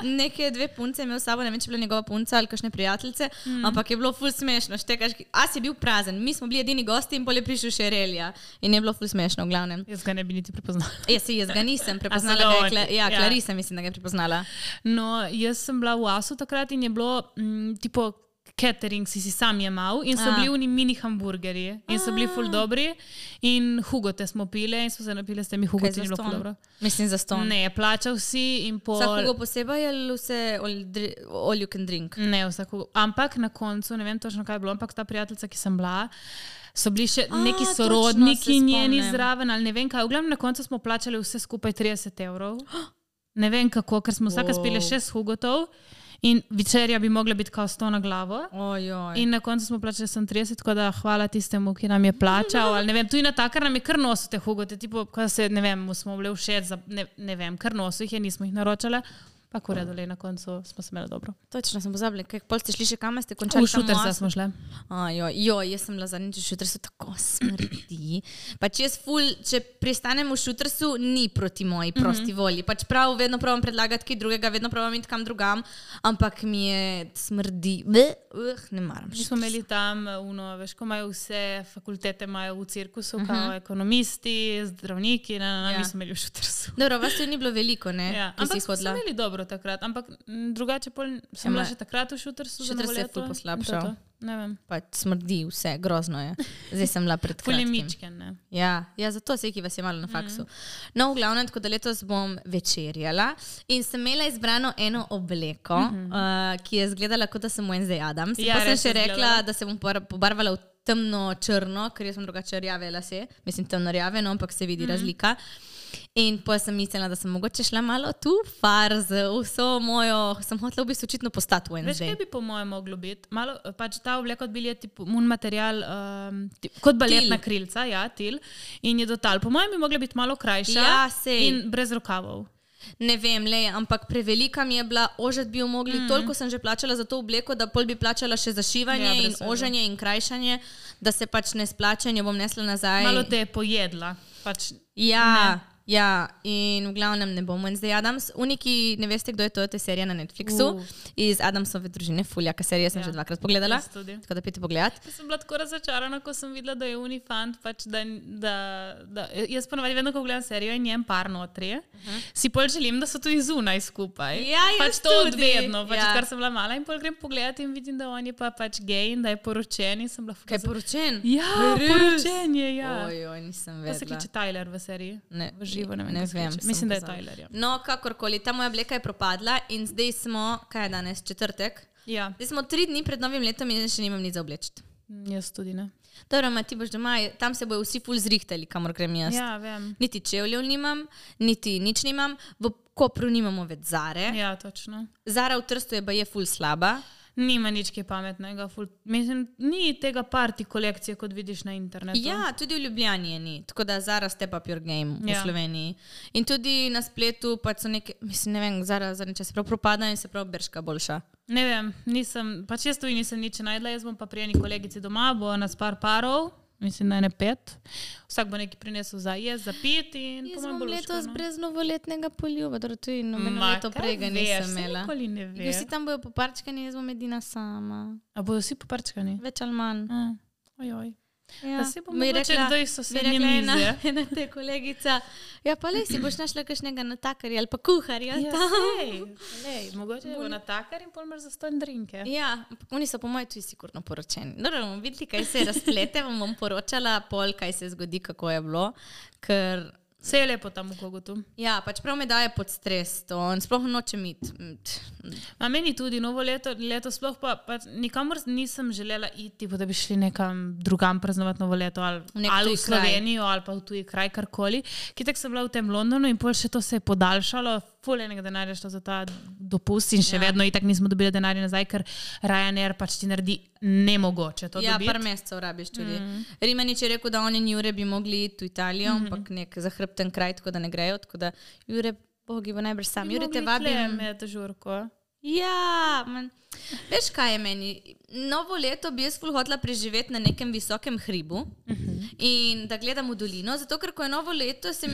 neke 0.02 0.50
dve 0.50 0.66
punce 0.68 1.02
je 1.02 1.06
imel 1.06 1.20
s 1.20 1.28
sabo, 1.28 1.44
ne 1.46 1.52
vem, 1.52 1.60
če 1.62 1.68
je 1.68 1.70
bila 1.70 1.80
njegova 1.84 2.02
punca 2.02 2.34
ali 2.38 2.50
kakšne 2.50 2.70
prijateljice, 2.74 3.28
mm. 3.46 3.64
ampak 3.68 3.90
je 3.90 3.96
bilo 4.00 4.10
ful 4.12 4.32
smešno. 4.32 4.78
Štekaš, 4.82 5.14
as 5.30 5.54
je 5.54 5.62
bil 5.62 5.74
prazen, 5.78 6.18
mi 6.24 6.34
smo 6.34 6.48
bili 6.50 6.64
edini 6.64 6.82
gosti 6.84 7.14
in 7.16 7.24
pol 7.24 7.38
je 7.38 7.44
prišel 7.46 7.70
še 7.70 7.90
Relja 7.94 8.32
in 8.60 8.74
je 8.74 8.82
bilo 8.82 8.94
ful 8.96 9.06
smešno 9.08 9.46
v 9.46 9.54
glavnem. 9.54 9.86
Jaz 9.86 10.02
ga 10.02 10.16
ne 10.18 10.26
bi 10.26 10.40
niti 10.40 10.52
prepoznala. 10.52 10.90
Jaz, 11.14 11.30
jaz 11.30 11.54
ga 11.54 11.62
nisem 11.62 12.02
prepoznala, 12.02 12.42
ga 12.42 12.58
je? 12.58 12.70
Kla, 12.74 12.86
ja, 12.90 13.06
Ja. 13.06 13.20
Clarisa 13.20 13.54
mislim, 13.54 13.78
da 13.78 13.86
ga 13.86 13.92
je 13.92 13.96
prepoznala. 14.00 14.44
No, 14.82 15.22
jaz 15.30 15.62
sem 15.62 15.78
bila 15.80 15.94
v 15.94 16.10
Asu 16.10 16.34
takrat 16.36 16.72
in 16.74 16.82
je 16.82 16.90
bilo 16.90 17.22
mm, 17.38 17.76
tipo. 17.78 18.12
Catering 18.60 19.08
si 19.08 19.20
si 19.20 19.30
sam 19.30 19.60
jemal 19.60 20.00
in 20.04 20.16
so 20.16 20.32
bili 20.32 20.48
oni 20.48 20.66
mini 20.68 20.94
hamburgerji 20.94 21.80
in 21.88 21.98
so 21.98 22.12
bili 22.12 22.26
ful 22.28 22.48
dobri. 22.48 22.94
In 23.42 23.82
hugote 23.82 24.26
smo 24.26 24.46
pile 24.46 24.84
in 24.84 24.90
smo 24.90 25.04
se 25.04 25.14
napili 25.14 25.44
s 25.44 25.48
temi 25.48 25.66
hugoti. 25.66 25.92
za 25.92 26.00
in 26.00 26.04
je 26.04 26.08
bilo 26.08 26.16
ful 26.16 26.24
ston? 26.24 26.32
dobro. 26.32 26.54
Mislim 26.80 27.08
za 27.08 27.18
ston. 27.18 27.48
Ne, 27.48 27.70
plačal 27.70 28.18
si 28.18 28.58
in 28.68 28.80
pol. 28.80 29.00
Vsakogo 29.00 29.34
posebej 29.34 29.88
ali 29.88 30.12
vse 30.14 30.58
all, 31.30 31.56
you 31.56 31.66
can 31.72 31.86
drink? 31.86 32.16
Ne, 32.16 32.48
vsako. 32.48 32.86
Ampak 32.94 33.36
na 33.36 33.48
koncu, 33.48 33.96
ne 33.96 34.04
vem 34.04 34.18
točno 34.18 34.44
kaj 34.44 34.54
je 34.54 34.58
bilo, 34.58 34.70
ampak 34.72 34.94
ta 34.94 35.04
prijateljica, 35.04 35.48
ki 35.48 35.58
sem 35.58 35.76
bila, 35.76 36.08
so 36.74 36.90
bili 36.90 37.06
še 37.06 37.26
A, 37.30 37.42
neki 37.44 37.64
sorodniki 37.76 38.60
njeni 38.60 39.02
zraven 39.10 39.50
ali 39.50 39.64
ne 39.64 39.72
vem 39.72 39.88
kaj. 39.88 40.04
V 40.04 40.08
glavnem 40.08 40.30
na 40.30 40.36
koncu 40.36 40.62
smo 40.62 40.78
plačali 40.78 41.20
vse 41.20 41.38
skupaj 41.38 41.72
30 41.72 42.24
evrov. 42.24 42.56
Ne 43.36 43.50
vem 43.50 43.68
kako, 43.70 44.00
ker 44.00 44.14
smo 44.14 44.30
vsaka 44.30 44.48
Wow. 44.48 44.60
spili 44.60 44.80
šest 44.80 45.10
hugotov 45.12 45.66
in 46.22 46.42
večerja 46.50 46.98
bi 46.98 47.08
mogla 47.08 47.34
biti 47.34 47.50
kao 47.50 47.68
100 47.68 47.90
na 47.90 48.00
glavo. 48.00 48.48
Ojoj. 48.52 49.18
In 49.18 49.30
na 49.30 49.40
koncu 49.40 49.66
smo 49.66 49.80
plačali 49.80 50.08
samo 50.08 50.26
30, 50.26 50.56
tako 50.56 50.74
da 50.74 50.92
hvala 50.92 51.28
tistemu, 51.28 51.74
ki 51.74 51.88
nam 51.88 52.04
je 52.04 52.12
plačal. 52.12 52.74
Ali, 52.74 52.86
ne 52.86 52.92
vem, 52.92 53.08
tu 53.08 53.16
in 53.16 53.26
ta, 53.36 53.48
ker 53.48 53.62
nam 53.62 53.74
je 53.74 53.80
kar 53.80 53.98
nosil 53.98 54.30
te 54.30 54.38
hugote, 54.38 54.76
tipo, 54.76 55.04
ko 55.04 55.28
se, 55.28 55.48
ne 55.48 55.60
vem, 55.60 55.94
smo 55.94 56.16
bili 56.16 56.34
všeč, 56.36 56.76
ne, 56.86 57.06
ne 57.16 57.36
vem, 57.36 57.56
kar 57.56 57.74
nosil 57.74 58.04
jih 58.04 58.12
je, 58.12 58.20
nismo 58.20 58.46
jih 58.46 58.54
naročali. 58.54 59.02
Pa 59.50 59.60
ko 59.60 59.74
redo, 59.74 59.92
le 59.94 60.06
na 60.06 60.16
koncu 60.16 60.62
smo 60.64 60.82
se 60.82 60.90
imeli 60.92 61.08
dobro. 61.08 61.32
Točno 61.48 61.80
sem 61.80 61.92
pozabila, 61.92 62.24
kaj 62.26 62.40
pol 62.50 62.58
ste 62.58 62.74
šli 62.74 62.86
še 62.86 62.96
kam, 62.98 63.22
ste 63.22 63.34
končali 63.38 63.64
V 63.64 63.70
šuter 63.70 63.94
v 63.94 64.12
smo 64.12 64.30
šli. 64.30 64.50
Jo, 65.38 65.60
jaz 65.62 65.86
sem 65.86 65.94
bila 65.94 66.08
zadnjič 66.10 66.40
v 66.40 66.44
šutrsu, 66.44 66.80
tako 66.82 67.14
smrdi. 67.18 68.20
Pač 68.60 68.82
jaz 68.82 68.98
ful, 69.00 69.22
če 69.46 69.60
pristanem 69.80 70.28
v 70.28 70.36
šutrsu, 70.36 70.96
ni 70.98 71.28
proti 71.32 71.64
moji 71.64 71.94
prosti 71.94 72.32
mm 72.32 72.36
-hmm. 72.36 72.42
volji. 72.42 72.62
Pač 72.62 72.84
prav 72.84 73.16
vedno 73.16 73.38
pravim 73.38 73.62
predlagati 73.62 74.04
kaj 74.04 74.16
drugega, 74.16 74.48
vedno 74.48 74.70
pravim 74.70 74.98
iti 74.98 75.08
kam 75.08 75.24
drugam, 75.24 75.62
ampak 76.02 76.42
mi 76.42 76.66
je 76.66 77.10
smrdi. 77.14 77.84
Bleh, 77.86 78.14
uh, 78.34 78.60
ne 78.70 78.80
maram. 78.80 79.08
Mi 79.10 79.24
smo 79.24 79.36
imeli 79.36 79.62
tam, 79.62 80.06
uno, 80.06 80.56
veš, 80.56 80.74
ko 80.74 80.84
imajo 80.84 81.08
vse 81.08 81.64
fakultete 81.74 82.24
imajo 82.24 82.54
v 82.54 82.64
cirkusu, 82.64 83.16
uh 83.16 83.22
-huh. 83.22 83.26
kao 83.26 83.52
ekonomisti, 83.52 84.66
zdravniki, 84.66 85.38
na, 85.38 85.52
na, 85.52 85.62
na, 85.62 85.70
Ja. 85.72 85.78
mi 85.78 85.84
smo 85.84 85.96
imeli 85.96 86.12
v 86.12 86.16
šutersu. 86.16 86.72
Dobro, 86.76 86.98
vas 86.98 87.16
tu 87.16 87.26
ni 87.26 87.36
bilo 87.36 87.50
veliko, 87.50 87.92
ne? 87.92 88.12
Ja, 88.12 88.32
ampak 88.36 88.62
smo 88.62 88.74
imeli 88.74 89.14
dobro 89.14 89.45
takrat, 89.46 89.82
ampak 89.82 90.08
drugače 90.54 90.90
pol, 90.90 91.18
sem 91.32 91.50
Ja, 91.50 91.56
bila 91.56 91.64
še 91.68 91.78
takrat 91.78 92.12
v 92.12 92.18
šutersu. 92.18 92.64
za 92.64 92.72
Šuter 92.72 92.86
novo 92.86 92.94
se 92.94 93.00
je 93.00 93.06
ful 93.06 93.14
to 93.14 93.22
je 93.22 93.28
poslabšal. 93.28 93.82
to. 93.82 93.96
Ne 94.24 94.36
vem. 94.36 94.52
Pač 94.64 94.84
smrdi 94.96 95.42
vse, 95.44 95.74
grozno 95.78 96.20
je. 96.20 96.46
Zdaj 96.72 96.88
sem 96.88 97.04
bila 97.04 97.16
pred 97.20 97.36
je 97.36 97.44
kratkim. 97.44 97.68
mičken, 97.68 98.14
ne. 98.16 98.28
Ja, 98.50 98.84
ja, 98.96 99.10
zato 99.12 99.36
se 99.36 99.50
ki 99.52 99.60
vas 99.60 99.76
je 99.76 99.84
malo 99.84 100.00
na 100.00 100.08
faksu. 100.08 100.42
Mm. 100.42 100.48
No, 100.94 101.10
v 101.12 101.20
glavnem, 101.20 101.46
tako 101.46 101.60
da 101.60 101.68
letos 101.68 102.00
bom 102.02 102.38
večerjala 102.44 103.34
in 103.68 103.84
sem 103.84 104.00
imela 104.00 104.24
izbrano 104.24 104.72
eno 104.76 105.06
obleko, 105.10 105.78
mm 105.80 105.92
-hmm. 105.92 106.56
uh, 106.56 106.62
ki 106.64 106.76
je 106.76 106.86
izgledala 106.86 107.26
kot 107.26 107.42
da 107.42 107.48
sem 107.48 107.64
Wednesday 107.68 108.00
Adams. 108.00 108.38
Ja, 108.38 108.54
pa 108.54 108.60
sem 108.60 108.70
res 108.70 108.82
še 108.82 108.88
je 108.88 108.94
rekla, 108.94 109.12
izgledala. 109.12 109.42
da 109.42 109.52
se 109.52 109.66
bom 109.66 109.78
pobarvala 110.08 110.50
v 110.50 110.58
temno 110.84 111.34
črno, 111.34 111.90
ker 111.90 112.06
jaz 112.06 112.14
sem 112.14 112.24
drugače 112.24 112.60
rjave 112.60 112.90
lase, 112.90 113.26
mislim 113.44 113.66
temno 113.66 113.92
rjave, 113.92 114.22
no, 114.22 114.30
ampak 114.30 114.52
se 114.52 114.66
vidi 114.66 114.84
mm 114.84 114.86
-hmm. 114.86 114.92
razlika. 114.92 115.36
In 116.14 116.38
pa 116.42 116.58
sem 116.58 116.74
mislila, 116.74 117.08
da 117.08 117.16
sem 117.16 117.30
mogoče 117.30 117.62
šla 117.64 117.80
malo 117.84 118.12
tu 118.12 118.32
far 118.60 118.92
z 119.00 119.26
vso 119.42 119.78
mojo, 119.80 120.18
sem 120.42 120.58
hotela 120.58 120.84
v 120.84 120.88
bistvu 120.88 121.04
očitno 121.06 121.30
postati 121.30 121.70
Veš, 121.70 121.76
Wednesday. 121.76 122.08
kaj 122.08 122.16
bi 122.16 122.26
po 122.26 122.40
mojem 122.40 122.68
moglo 122.68 122.96
biti? 122.96 123.28
Malo, 123.30 123.56
pač 123.76 123.98
ta 124.04 124.18
obleka 124.18 124.44
od 124.44 124.50
bil 124.50 124.66
je 124.66 124.74
tipo, 124.74 125.04
mun 125.04 125.26
material, 125.26 125.82
um, 125.84 126.42
tip, 126.60 126.72
kot 126.80 126.96
baletna 126.96 127.36
Til. 127.36 127.44
krilca, 127.44 127.84
ja, 127.84 128.08
til. 128.08 128.38
In 128.82 129.00
je 129.00 129.06
do 129.06 129.16
tal. 129.16 129.40
Po 129.40 129.50
mojem 129.50 129.70
bi 129.70 129.78
mogla 129.78 129.98
biti 129.98 130.16
malo 130.16 130.36
krajša 130.36 130.80
Ja, 130.80 131.08
sej. 131.10 131.48
in 131.48 131.70
brez 131.70 131.92
rokavov. 131.92 132.46
Ne 132.98 133.16
vem, 133.16 133.42
le, 133.44 133.66
ampak 133.74 134.04
prevelika 134.06 134.64
mi 134.64 134.76
je 134.76 134.84
bila, 134.84 135.08
ožet 135.18 135.48
bi 135.50 135.58
jo 135.58 135.66
mogli, 135.66 135.98
mm. 136.00 136.08
toliko 136.08 136.34
sem 136.34 136.50
že 136.50 136.58
plačala 136.58 136.94
za 136.96 137.04
to 137.04 137.18
obleko, 137.18 137.54
da 137.54 137.66
pol 137.66 137.84
bi 137.84 137.96
plačala 137.96 138.36
še 138.36 138.52
zašivanje 138.52 139.04
Ja, 139.04 139.12
ja, 139.14 139.22
in 139.22 139.34
oženje 139.42 139.84
in 139.86 139.96
krajšanje, 139.96 140.58
da 141.00 141.12
se 141.12 141.26
pač 141.26 141.54
ne 141.54 141.66
splača 141.66 142.08
in 142.10 142.16
jo 142.16 142.24
bom 142.24 142.36
nesla 142.36 142.62
nazaj. 142.62 143.02
Malo 143.04 143.24
te 143.24 143.38
je 143.38 143.46
pojedla. 143.46 144.14
Pač, 144.44 144.70
Ja, 144.94 145.58
ja, 145.86 146.28
in 146.42 146.88
v 146.88 146.92
glavnem 146.92 147.30
ne 147.30 147.42
bom 147.42 147.62
Wednesday 147.62 147.92
Adams. 147.92 148.30
Uniki, 148.34 148.96
ne 148.98 149.06
veste, 149.06 149.32
kdo 149.32 149.42
je 149.42 149.50
to, 149.50 149.66
to 149.66 149.76
je 149.76 149.80
serija 149.80 150.04
na 150.04 150.14
Netflixu 150.14 150.66
Uh. 150.66 150.82
iz 151.16 151.38
Adamsove 151.40 151.88
družine, 151.88 152.24
Fuljaka 152.24 152.64
serija 152.64 152.90
sem 152.90 153.00
Ja. 153.00 153.04
že 153.04 153.12
dvakrat 153.12 153.40
pogledala. 153.40 153.78
Tako 153.80 154.34
da 154.34 154.40
pite 154.40 154.60
pogled. 154.60 154.92
Jaz 154.98 155.14
sem 155.14 155.26
bila 155.26 155.38
tako 155.38 155.56
razočarana, 155.56 156.20
ko 156.20 156.34
sem 156.34 156.52
videla, 156.52 156.74
da 156.74 156.84
je 156.84 156.96
Unifant. 156.96 157.56
Pač, 157.62 157.84
da, 157.86 158.02
da, 158.18 158.54
da, 159.06 159.28
jaz 159.48 159.66
ponovadi, 159.66 159.94
vedno, 159.94 160.12
ko 160.12 160.22
gledam 160.22 160.42
serijo 160.42 160.72
in 160.72 160.82
njem 160.82 161.04
par 161.04 161.30
notri, 161.30 161.74
uh 161.74 161.82
-huh. 161.96 162.20
si 162.34 162.48
pol 162.48 162.68
želim, 162.68 163.00
da 163.00 163.06
so 163.06 163.18
tudi 163.18 163.42
zunaj 163.42 163.80
skupaj. 163.80 164.42
Ja, 164.42 164.60
pač 164.78 164.98
to 164.98 165.08
tudi. 165.22 165.36
odvedno, 165.36 165.86
pač, 165.88 165.96
Ja. 165.96 166.12
kar 166.14 166.26
sem 166.26 166.38
bila 166.38 166.50
mala 166.50 166.74
in 166.74 166.84
pol 166.84 166.98
grem 166.98 167.14
pogledat 167.14 167.58
in 167.58 167.72
vidim, 167.72 167.98
da 167.98 168.08
on 168.08 168.26
je 168.26 168.32
pa 168.32 168.50
pač 168.50 168.80
gej 168.80 169.12
in 169.12 169.22
da 169.22 169.28
je 169.28 169.36
poročen 169.36 170.00
in 170.00 170.08
sem 170.08 170.26
bila 170.26 170.36
Kaj 170.44 170.56
je 170.56 170.60
poročen? 170.60 171.20
Ja, 171.24 171.44
Res? 171.78 171.88
poročen 171.88 172.54
je, 172.54 172.76
ja. 172.76 173.06
Oj, 173.06 173.26
oj, 173.26 173.40
nisem 173.40 173.74
Kako 173.74 173.94
se 173.94 173.98
vedela. 174.00 174.18
kliče 174.18 174.28
Tyler 174.30 174.68
v 174.68 174.78
seriji? 174.78 175.20
Ne, 175.30 175.52
v 175.60 175.75
živo, 175.76 175.94
ne 175.94 176.04
vem. 176.04 176.14
ne 176.14 176.24
vem, 176.26 176.52
Mislim, 176.62 176.88
da 176.88 176.94
je. 176.94 177.00
Tyler. 177.02 177.38
Ja. 177.38 177.48
No, 177.52 177.74
kakorkoli, 177.80 178.38
ta 178.38 178.52
moja 178.52 178.68
obleka 178.68 178.94
je 178.94 179.02
propadla 179.02 179.58
in 179.68 179.84
zdaj 179.86 180.12
smo, 180.14 180.46
kaj 180.68 180.82
je 180.82 180.88
danes, 180.90 181.22
četrtek. 181.22 181.84
ja, 182.06 182.32
Zdaj 182.32 182.46
smo 182.46 182.62
tri 182.64 182.86
dni 182.86 183.02
pred 183.02 183.20
novim 183.20 183.42
letom 183.42 183.70
in 183.70 183.88
še 183.88 184.02
nimam 184.02 184.20
nič 184.20 184.34
za 184.34 184.40
obleči. 184.40 184.72
mm, 185.08 185.30
jaz 185.30 185.50
tudi 185.50 185.74
ne. 185.74 185.90
Dobro, 186.30 186.48
ma 186.50 186.62
ti 186.62 186.72
boš 186.74 186.88
doma, 186.90 187.18
tam 187.38 187.52
se 187.54 187.66
bojo 187.66 187.82
vsi 187.84 188.00
ful 188.00 188.16
zrihtali, 188.16 188.64
kamor 188.66 188.92
grem 188.92 189.14
jaz. 189.14 189.34
Ja, 189.34 189.56
vem. 189.58 189.90
Niti 190.00 190.20
čevljev 190.20 190.62
nimam, 190.62 191.02
niti 191.38 191.76
nič 191.80 192.02
nimam, 192.02 192.36
v 192.58 192.72
Kopru 192.94 193.28
nimamo 193.28 193.66
več 193.66 193.82
Zare. 193.84 194.30
Ja, 194.32 194.54
točno. 194.56 195.02
Zara 195.26 195.58
v 195.58 195.62
Trstu 195.62 195.94
je 195.94 196.00
pa 196.00 196.12
je 196.12 196.24
ful 196.24 196.46
slaba. 196.48 196.94
Nima 197.36 197.70
nič 197.70 197.90
kaj 197.92 198.04
pametnega. 198.08 198.64
Ful, 198.72 198.86
mislim, 199.04 199.42
ni 199.58 199.92
tega 200.00 200.22
parti 200.22 200.64
kolekcije, 200.64 201.18
kot 201.20 201.34
vidiš 201.36 201.64
na 201.68 201.74
internetu. 201.76 202.20
Ja, 202.24 202.52
tudi 202.58 202.74
v 202.74 202.86
Ljubljani 202.86 203.32
je 203.32 203.38
ni, 203.38 203.56
tako 203.68 203.84
da 203.84 204.00
Zara 204.00 204.28
step 204.28 204.54
up 204.56 204.68
your 204.68 204.80
game 204.80 205.18
v 205.20 205.28
Ja. 205.28 205.42
Sloveniji. 205.42 205.94
In 206.32 206.44
tudi 206.44 206.90
na 206.90 207.02
spletu 207.02 207.56
pač 207.62 207.84
so 207.84 207.92
neke, 207.92 208.16
mislim, 208.20 208.52
ne 208.56 208.60
vem, 208.60 208.84
Zara 208.84 209.14
zadnji 209.14 209.34
čas 209.34 209.52
prav 209.52 209.66
propada 209.68 210.08
in 210.10 210.16
se 210.16 210.28
prav 210.28 210.48
berška 210.48 210.82
boljša. 210.82 211.20
Ne 211.48 211.64
vem, 211.64 211.92
nisem, 212.06 212.64
pač 212.68 212.86
jaz 212.86 212.98
tu 212.98 213.06
nisem 213.06 213.40
nič 213.40 213.60
najdla, 213.60 213.92
jaz 213.92 214.04
bom 214.04 214.16
pa 214.16 214.26
pri 214.26 214.48
eni 214.48 214.56
kolegici 214.56 215.00
doma, 215.00 215.34
bo 215.34 215.52
nas 215.56 215.76
par 215.76 216.00
parov, 216.00 216.50
mislim, 216.78 217.08
da 217.10 217.20
ne 217.20 217.30
pet. 217.30 217.78
Vsak 218.28 218.48
bo 218.48 218.56
nekaj 218.56 218.78
prinesel 218.78 219.18
za 219.18 219.34
jesti, 219.34 219.64
za 219.64 219.74
piti 219.82 220.22
in 220.22 220.46
Jaz 220.46 220.54
po 220.54 220.60
mojem 220.60 220.76
imam 220.76 220.78
bo 220.78 220.84
luška, 220.84 221.12
letos 221.12 221.26
no. 221.26 221.32
brez 221.32 221.58
novoletnega 221.58 222.30
poljuba, 222.30 222.78
torej 222.78 222.96
tudi 222.96 223.22
nobeno 223.22 223.60
Ma, 223.60 223.74
leto 223.74 223.90
kaj 223.90 224.02
prej 224.02 224.16
ga 224.16 224.26
veš, 224.26 224.40
nisem 224.40 224.78
imela. 224.78 225.06
Ne. 225.28 225.70
Vsi 225.70 225.86
tam 225.90 226.06
bojo 226.06 226.18
poparčkani, 226.18 226.84
jaz 226.84 226.94
bom 226.94 227.10
edina 227.10 227.40
sama. 227.40 228.18
A 228.34 228.42
bodo 228.42 228.60
vsi 228.60 228.74
poprčkani? 228.74 229.38
Več 229.42 229.62
ali 229.64 229.72
manj. 229.72 230.08
Ojoj. 230.78 231.14
Ja. 231.62 231.78
Da 231.78 231.84
si 231.84 232.00
bo 232.00 232.12
Mi 232.12 232.26
je 232.26 232.32
mogoče 232.32 232.52
rekla- 232.52 232.66
kdo 232.66 232.76
iz 232.76 232.78
mi 232.78 232.82
je 232.82 232.86
sosednje 232.86 233.32
rekla 233.32 233.48
ena, 233.48 233.94
ena 234.04 234.26
te 234.34 234.50
kolegica. 234.50 235.20
Ja, 235.64 235.76
pa 235.76 235.90
le 235.90 236.06
si 236.06 236.18
boš 236.18 236.38
našla 236.38 236.64
kakšnega 236.64 237.02
natakarja 237.02 237.58
ali 237.58 237.66
pa 237.66 237.78
kuharja. 237.78 238.34
Ja, 238.36 238.52
sej, 238.52 239.12
lej, 239.64 239.90
mogoče 239.94 240.34
bo 240.34 240.48
na 240.48 240.58
takar 240.58 241.02
in 241.02 241.10
pol 241.10 241.22
imaš 241.22 241.40
za 241.40 241.50
stojn 241.50 241.78
drinke. 241.78 242.22
Ja, 242.26 242.64
ampak 242.70 242.92
oni 242.92 243.06
so 243.06 243.18
po 243.18 243.28
mojem 243.28 243.46
tudi 243.46 243.62
sigurno 243.62 244.00
poročeni. 244.00 244.54
No, 244.56 244.70
bomo 244.70 245.00
videli, 245.00 245.26
kaj 245.26 245.44
se 245.44 245.64
razplete, 245.64 246.22
vam 246.22 246.38
bom 246.38 246.54
poročala 246.54 247.20
pol, 247.20 247.52
kaj 247.52 247.72
se 247.72 247.90
zgodi, 247.90 248.18
kako 248.20 248.50
je 248.50 248.60
bilo. 248.60 248.92
Ker, 249.40 249.86
Vse 250.26 250.38
je 250.38 250.46
lepo 250.46 250.70
tam 250.74 250.90
v 250.90 250.96
kogutu. 250.98 251.36
ja, 251.54 251.78
pač 251.86 252.00
prav 252.02 252.16
me 252.18 252.26
daje 252.26 252.50
pod 252.50 252.66
stres 252.66 253.22
to 253.30 253.38
sploh 253.62 253.84
nočem 253.86 254.24
iti. 254.26 254.50
A 255.62 255.68
meni 255.70 255.94
tudi 255.94 256.18
novo 256.20 256.42
leto, 256.42 256.72
leto 256.74 257.12
sploh 257.14 257.38
pa, 257.38 257.54
pa 257.54 257.78
nikamor 257.94 258.42
nisem 258.50 258.90
želela 258.92 259.30
iti, 259.38 259.70
da 259.70 259.86
bi 259.86 259.94
šli 259.94 260.16
nekam 260.16 260.74
drugam 260.82 261.20
praznovati 261.20 261.62
novo 261.62 261.78
leto 261.78 262.02
ali, 262.02 262.24
V 262.34 262.48
ali 262.50 262.74
v 262.74 262.76
Slovenijo 262.76 263.46
ali 263.46 263.62
pa 263.62 263.72
v 263.72 263.80
tuji 263.86 264.02
kraj, 264.04 264.32
karkoli. 264.34 264.82
Kitek 265.14 265.38
sem 265.38 265.52
bila 265.52 265.62
v 265.62 265.70
tem 265.70 265.90
Londonu 265.90 266.26
in 266.26 266.36
pol 266.36 266.50
še 266.50 266.74
to 266.74 266.82
se 266.82 266.98
je 266.98 267.06
podaljšalo, 267.06 267.80
fuljenega 268.06 268.42
denarja 268.42 268.74
šlo 268.74 268.90
za 268.90 269.00
ta 269.00 269.18
dopust 269.58 270.12
in 270.12 270.22
še 270.22 270.36
Ja. 270.36 270.44
vedno 270.44 270.64
itak 270.64 270.82
nismo 270.82 271.08
dobili 271.08 271.30
denarja 271.30 271.62
nazaj, 271.62 271.84
ker 271.86 272.04
Ryanair 272.42 272.94
pač 272.94 273.18
ti 273.18 273.26
naredi 273.26 273.58
nemogoče 273.82 274.68
to 274.68 274.80
Ja, 274.80 274.92
dobiti. 274.94 275.10
par 275.10 275.18
mesecev 275.20 275.58
rabiš 275.60 275.90
tudi. 275.90 276.16
Mm. 276.16 276.44
Rimanič 276.60 277.02
je 277.02 277.08
rekel, 277.08 277.30
da 277.30 277.42
oni 277.42 277.58
in 277.58 277.68
Jure 277.68 277.92
bi 277.92 278.04
mogli 278.06 278.44
iti 278.44 278.64
v 278.64 278.70
Italijo, 278.70 279.14
mm. 279.14 279.24
ampak 279.24 279.50
nek 279.50 279.74
zahrbten 279.78 280.30
kraj, 280.30 280.54
tako 280.54 280.70
da 280.70 280.78
ne 280.78 280.88
grejo. 280.88 281.18
Tako 281.18 281.38
da 281.38 281.50
Jure, 281.86 282.14
bogi 282.46 282.72
bo 282.72 282.80
najbrž 282.80 283.06
sam. 283.08 283.30
Jure 283.30 283.48
te 283.48 283.60
vabi. 283.60 283.90
Med 284.12 284.46
žurko. 284.46 285.08
Ja, 285.42 286.24
man. 286.26 286.50
Veš 287.10 287.30
kaj 287.32 287.52
je 287.52 287.58
meni? 287.58 288.16
Novo 288.28 288.76
leto 288.76 289.10
bi 289.14 289.22
jaz 289.22 289.38
ful 289.38 289.52
hotela 289.54 289.76
preživeti 289.78 290.32
na 290.32 290.38
nekem 290.42 290.72
visokem 290.72 291.18
hribu 291.18 291.54
uh 291.54 291.66
-huh. 291.86 292.28
in 292.38 292.86
da 292.86 292.96
gledam 292.96 293.30
v 293.30 293.34
dolino, 293.34 293.76
zato 293.78 293.98
ker 293.98 294.12
ko 294.12 294.22
je 294.22 294.28
novo 294.28 294.52
leto, 294.52 294.92
se, 294.92 295.06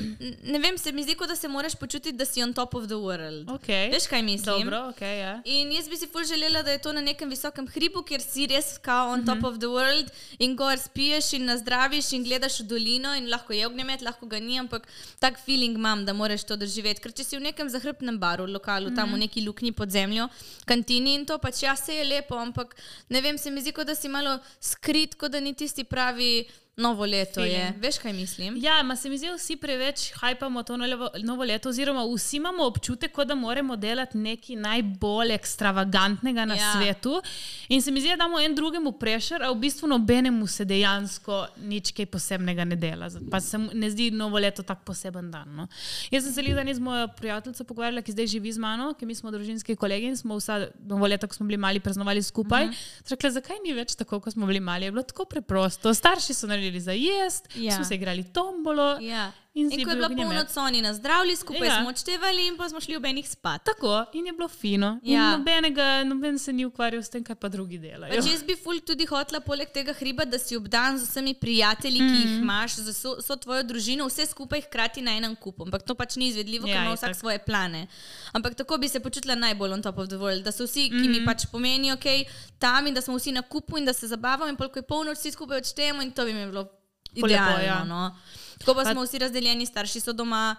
ne 0.42 0.58
vem, 0.58 0.78
se 0.78 0.92
mi 0.92 1.02
zdi, 1.02 1.14
kot 1.14 1.28
da 1.28 1.36
se 1.36 1.48
moraš 1.48 1.74
počutiti, 1.74 2.12
da 2.12 2.24
si 2.24 2.42
on 2.42 2.54
top 2.54 2.74
of 2.74 2.86
the 2.86 2.94
world. 2.94 3.46
Okay. 3.46 3.92
Veš 3.92 4.06
kaj 4.06 4.22
mislim? 4.22 4.58
Dobro, 4.58 4.76
okay, 4.76 5.18
ja. 5.18 5.42
In 5.44 5.72
jaz 5.72 5.88
bi 5.88 5.96
si 5.96 6.06
ful 6.06 6.24
želela, 6.24 6.62
da 6.62 6.70
je 6.70 6.78
to 6.78 6.92
na 6.92 7.00
nekem 7.00 7.30
visokem 7.30 7.68
hribu, 7.68 8.02
kjer 8.02 8.20
si 8.20 8.46
res 8.46 8.78
kao 8.78 9.12
on 9.12 9.26
top 9.26 9.44
of 9.44 9.58
the 9.58 9.66
world 9.66 10.10
in 10.38 10.56
gor 10.56 10.78
spiješ 10.78 11.32
in 11.32 11.44
nazdraviš 11.44 12.12
in 12.12 12.24
gledaš 12.24 12.60
v 12.60 12.64
dolino 12.64 13.14
in 13.14 13.28
lahko 13.28 13.52
je 13.52 13.66
ognjemet, 13.66 14.02
lahko 14.02 14.26
ga 14.26 14.40
ni, 14.40 14.58
ampak 14.58 14.88
tak 15.18 15.38
feeling 15.44 15.76
imam, 15.76 16.04
da 16.04 16.12
moraš 16.12 16.44
to 16.44 16.56
doživeti. 16.56 17.02
Ker 17.02 17.12
če 17.12 17.24
si 17.24 17.36
v 17.36 17.42
nekem 17.42 17.68
zahrbtnem 17.68 18.18
baru, 18.18 18.46
lokalu, 18.46 18.94
tam 18.96 19.12
v 19.12 19.18
neki 19.26 19.44
luknji 19.44 19.72
pod 19.76 19.90
zemljo, 19.90 20.28
kantini 20.64 21.14
in 21.18 21.26
to, 21.28 21.38
pač 21.38 21.51
ja, 21.62 21.76
se 21.76 21.94
je 21.94 22.04
lepo, 22.04 22.36
ampak 22.38 22.76
ne 23.08 23.20
vem, 23.20 23.38
se 23.38 23.50
mi 23.50 23.60
zdi, 23.60 23.72
kot 23.76 23.86
da 23.86 23.94
si 23.94 24.08
malo 24.08 24.38
skrit, 24.60 25.14
kot 25.20 25.32
da 25.32 25.40
ni 25.40 25.54
tisti 25.54 25.84
pravi 25.84 26.46
novo 26.76 27.04
leto. 27.06 27.40
Je. 27.44 27.50
Feeling. 27.56 27.82
Veš, 27.82 27.98
kaj 27.98 28.12
mislim? 28.12 28.56
Ja, 28.56 28.82
ma 28.82 28.96
se 28.96 29.08
mi 29.08 29.18
zdi, 29.18 29.28
vsi 29.36 29.56
preveč 29.56 30.12
hajpamo 30.14 30.62
to 30.62 30.76
novo, 30.76 31.10
novo 31.22 31.44
leto, 31.44 31.68
oziroma 31.68 32.04
vsi 32.14 32.36
imamo 32.36 32.64
občutek, 32.64 33.16
da 33.26 33.34
moramo 33.34 33.76
delati 33.76 34.18
nekaj 34.18 34.56
najbolj 34.56 35.32
ekstravagantnega 35.32 36.44
na 36.44 36.54
Ja. 36.54 36.72
svetu. 36.76 37.22
In 37.68 37.82
se 37.82 37.90
mi 37.90 38.00
zdi, 38.00 38.08
da 38.08 38.16
damo 38.16 38.40
en 38.40 38.54
drugemu 38.54 38.92
prešer, 38.92 39.42
a 39.42 39.50
v 39.50 39.54
bistvu 39.54 39.88
nobenemu 39.88 40.46
se 40.46 40.64
dejansko 40.64 41.46
nič 41.56 41.92
kaj 41.92 42.06
posebnega 42.06 42.64
ne 42.64 42.76
dela. 42.76 43.10
Pa 43.30 43.40
se 43.40 43.58
mu 43.58 43.68
ne 43.74 43.90
zdi 43.90 44.10
novo 44.10 44.38
leto 44.38 44.62
tako 44.62 44.82
poseben 44.84 45.30
dan. 45.30 45.54
No. 45.54 45.68
Jaz 46.10 46.24
sem 46.24 46.32
se 46.32 46.42
leta 46.42 46.74
z 46.74 46.80
mojo 46.80 47.08
prijateljico 47.08 47.64
pogovarjala, 47.64 48.02
ki 48.02 48.12
zdaj 48.12 48.26
živi 48.26 48.52
z 48.52 48.58
mano, 48.58 48.94
ki 48.94 49.06
mi 49.06 49.14
smo 49.14 49.30
družinski 49.30 49.76
kolegi 49.76 50.06
in 50.06 50.16
smo 50.16 50.36
vsa 50.36 50.66
novo 50.86 51.06
leto, 51.06 51.28
ko 51.28 51.34
smo 51.34 51.46
bili 51.46 51.56
mali, 51.56 51.80
praznovali 51.80 52.22
skupaj. 52.22 52.64
Uh 52.64 52.70
-huh. 52.70 53.10
Rekla, 53.10 53.30
zakaj 53.30 53.56
ni 53.66 53.72
več 53.72 53.94
tako, 53.94 54.20
kot 54.20 54.32
smo 54.32 54.46
bili 54.46 54.60
mali? 54.60 54.84
Je 54.84 54.90
bilo 54.90 55.02
tako 55.02 55.24
preprosto. 55.24 55.94
Starši 55.94 56.34
so 56.34 56.46
naredili 56.46 56.71
za 56.80 56.92
jesti, 56.92 57.64
ja. 57.64 57.72
smo 57.72 57.84
se 57.84 57.94
igrali 57.94 58.24
tombolo. 58.24 58.98
Ja. 59.00 59.32
In 59.54 59.66
In, 59.66 59.72
in 59.72 59.84
ko 59.84 59.90
je 59.90 59.96
bil 59.96 59.96
bila 59.96 60.06
ognjemet. 60.06 60.26
polnoč, 60.28 60.48
so 60.48 60.60
oni 60.62 60.80
nas 60.80 60.96
zdravili, 60.96 61.36
skupaj 61.36 61.66
ja. 61.66 61.74
Smo 61.76 61.88
odštevali 61.90 62.46
in 62.46 62.56
pa 62.56 62.68
smo 62.68 62.80
šli 62.80 62.96
ob 62.96 63.04
enih 63.04 63.26
spat. 63.26 63.64
Tako, 63.64 63.90
in 64.12 64.26
je 64.26 64.32
bilo 64.32 64.48
fino. 64.50 64.98
Ja. 65.02 65.12
Ja. 65.14 65.26
Nobenega, 65.32 66.04
noben 66.04 66.38
se 66.38 66.52
ni 66.52 66.64
ukvarjal 66.64 67.02
s 67.02 67.10
tem, 67.10 67.22
kaj 67.22 67.34
pa 67.34 67.48
drugi 67.48 67.76
delajo. 67.78 68.14
Pač 68.14 68.26
jaz 68.26 68.42
bi 68.42 68.56
ful 68.56 68.80
tudi 68.82 69.04
hotela, 69.04 69.40
poleg 69.40 69.68
tega 69.70 69.92
hriba, 69.92 70.24
da 70.24 70.38
si 70.38 70.56
obdan 70.56 70.96
z 70.96 71.04
vsemi 71.04 71.34
prijatelji, 71.36 71.98
ki 72.00 72.14
jih 72.14 72.30
Mhm. 72.30 72.40
imaš, 72.40 72.70
z 72.76 72.88
vso, 72.88 73.12
vso 73.18 73.36
tvojo 73.36 73.62
družino, 73.64 74.06
vse 74.06 74.26
skupaj 74.26 74.60
hkrati 74.62 75.02
na 75.02 75.12
enem 75.12 75.36
kupu. 75.36 75.62
Ampak 75.62 75.82
to 75.82 75.94
pač 75.94 76.16
ni 76.16 76.28
izvedljivo, 76.28 76.64
ker 76.64 76.74
Ja, 76.74 76.82
ima 76.82 76.92
vsak 76.92 77.10
itak. 77.10 77.20
svoje 77.20 77.38
plane. 77.40 77.86
Ampak 78.32 78.54
tako 78.54 78.78
bi 78.78 78.88
se 78.88 79.00
počutila 79.00 79.34
najbolj 79.36 79.72
on 79.72 79.82
top 79.82 79.98
of 79.98 80.08
the 80.08 80.16
world, 80.16 80.42
da 80.42 80.52
so 80.52 80.64
vsi, 80.64 80.88
ki 80.90 80.96
Mhm. 80.98 81.10
mi 81.10 81.24
pač 81.24 81.44
pomenijo, 81.46 81.94
ok, 81.94 82.24
tam 82.58 82.86
in 82.86 82.94
da 82.94 83.00
smo 83.02 83.16
vsi 83.16 83.32
na 83.32 83.42
kupu 83.44 83.76
in 83.76 83.84
da 83.84 83.92
se 83.92 84.08
zabavamo 84.08 84.48
in 84.48 84.56
polk 84.56 84.76
je 84.76 84.82
polnoč, 84.84 85.18
vsi 85.18 85.30
skupaj 85.30 85.58
odštejemo 85.58 86.00
in 86.02 86.10
to 86.10 86.24
bi 86.24 86.32
mi 86.32 86.46
bilo 86.46 86.64
Ful 87.12 87.22
lepo, 87.22 87.26
idealno. 87.28 87.60
ja. 87.60 87.84
No. 87.84 88.16
Tako 88.62 88.74
pa, 88.74 88.84
Pa- 88.84 88.92
smo 88.92 89.02
vsi 89.02 89.18
razdeljeni, 89.18 89.66
starši 89.66 90.00
so 90.00 90.12
doma. 90.12 90.56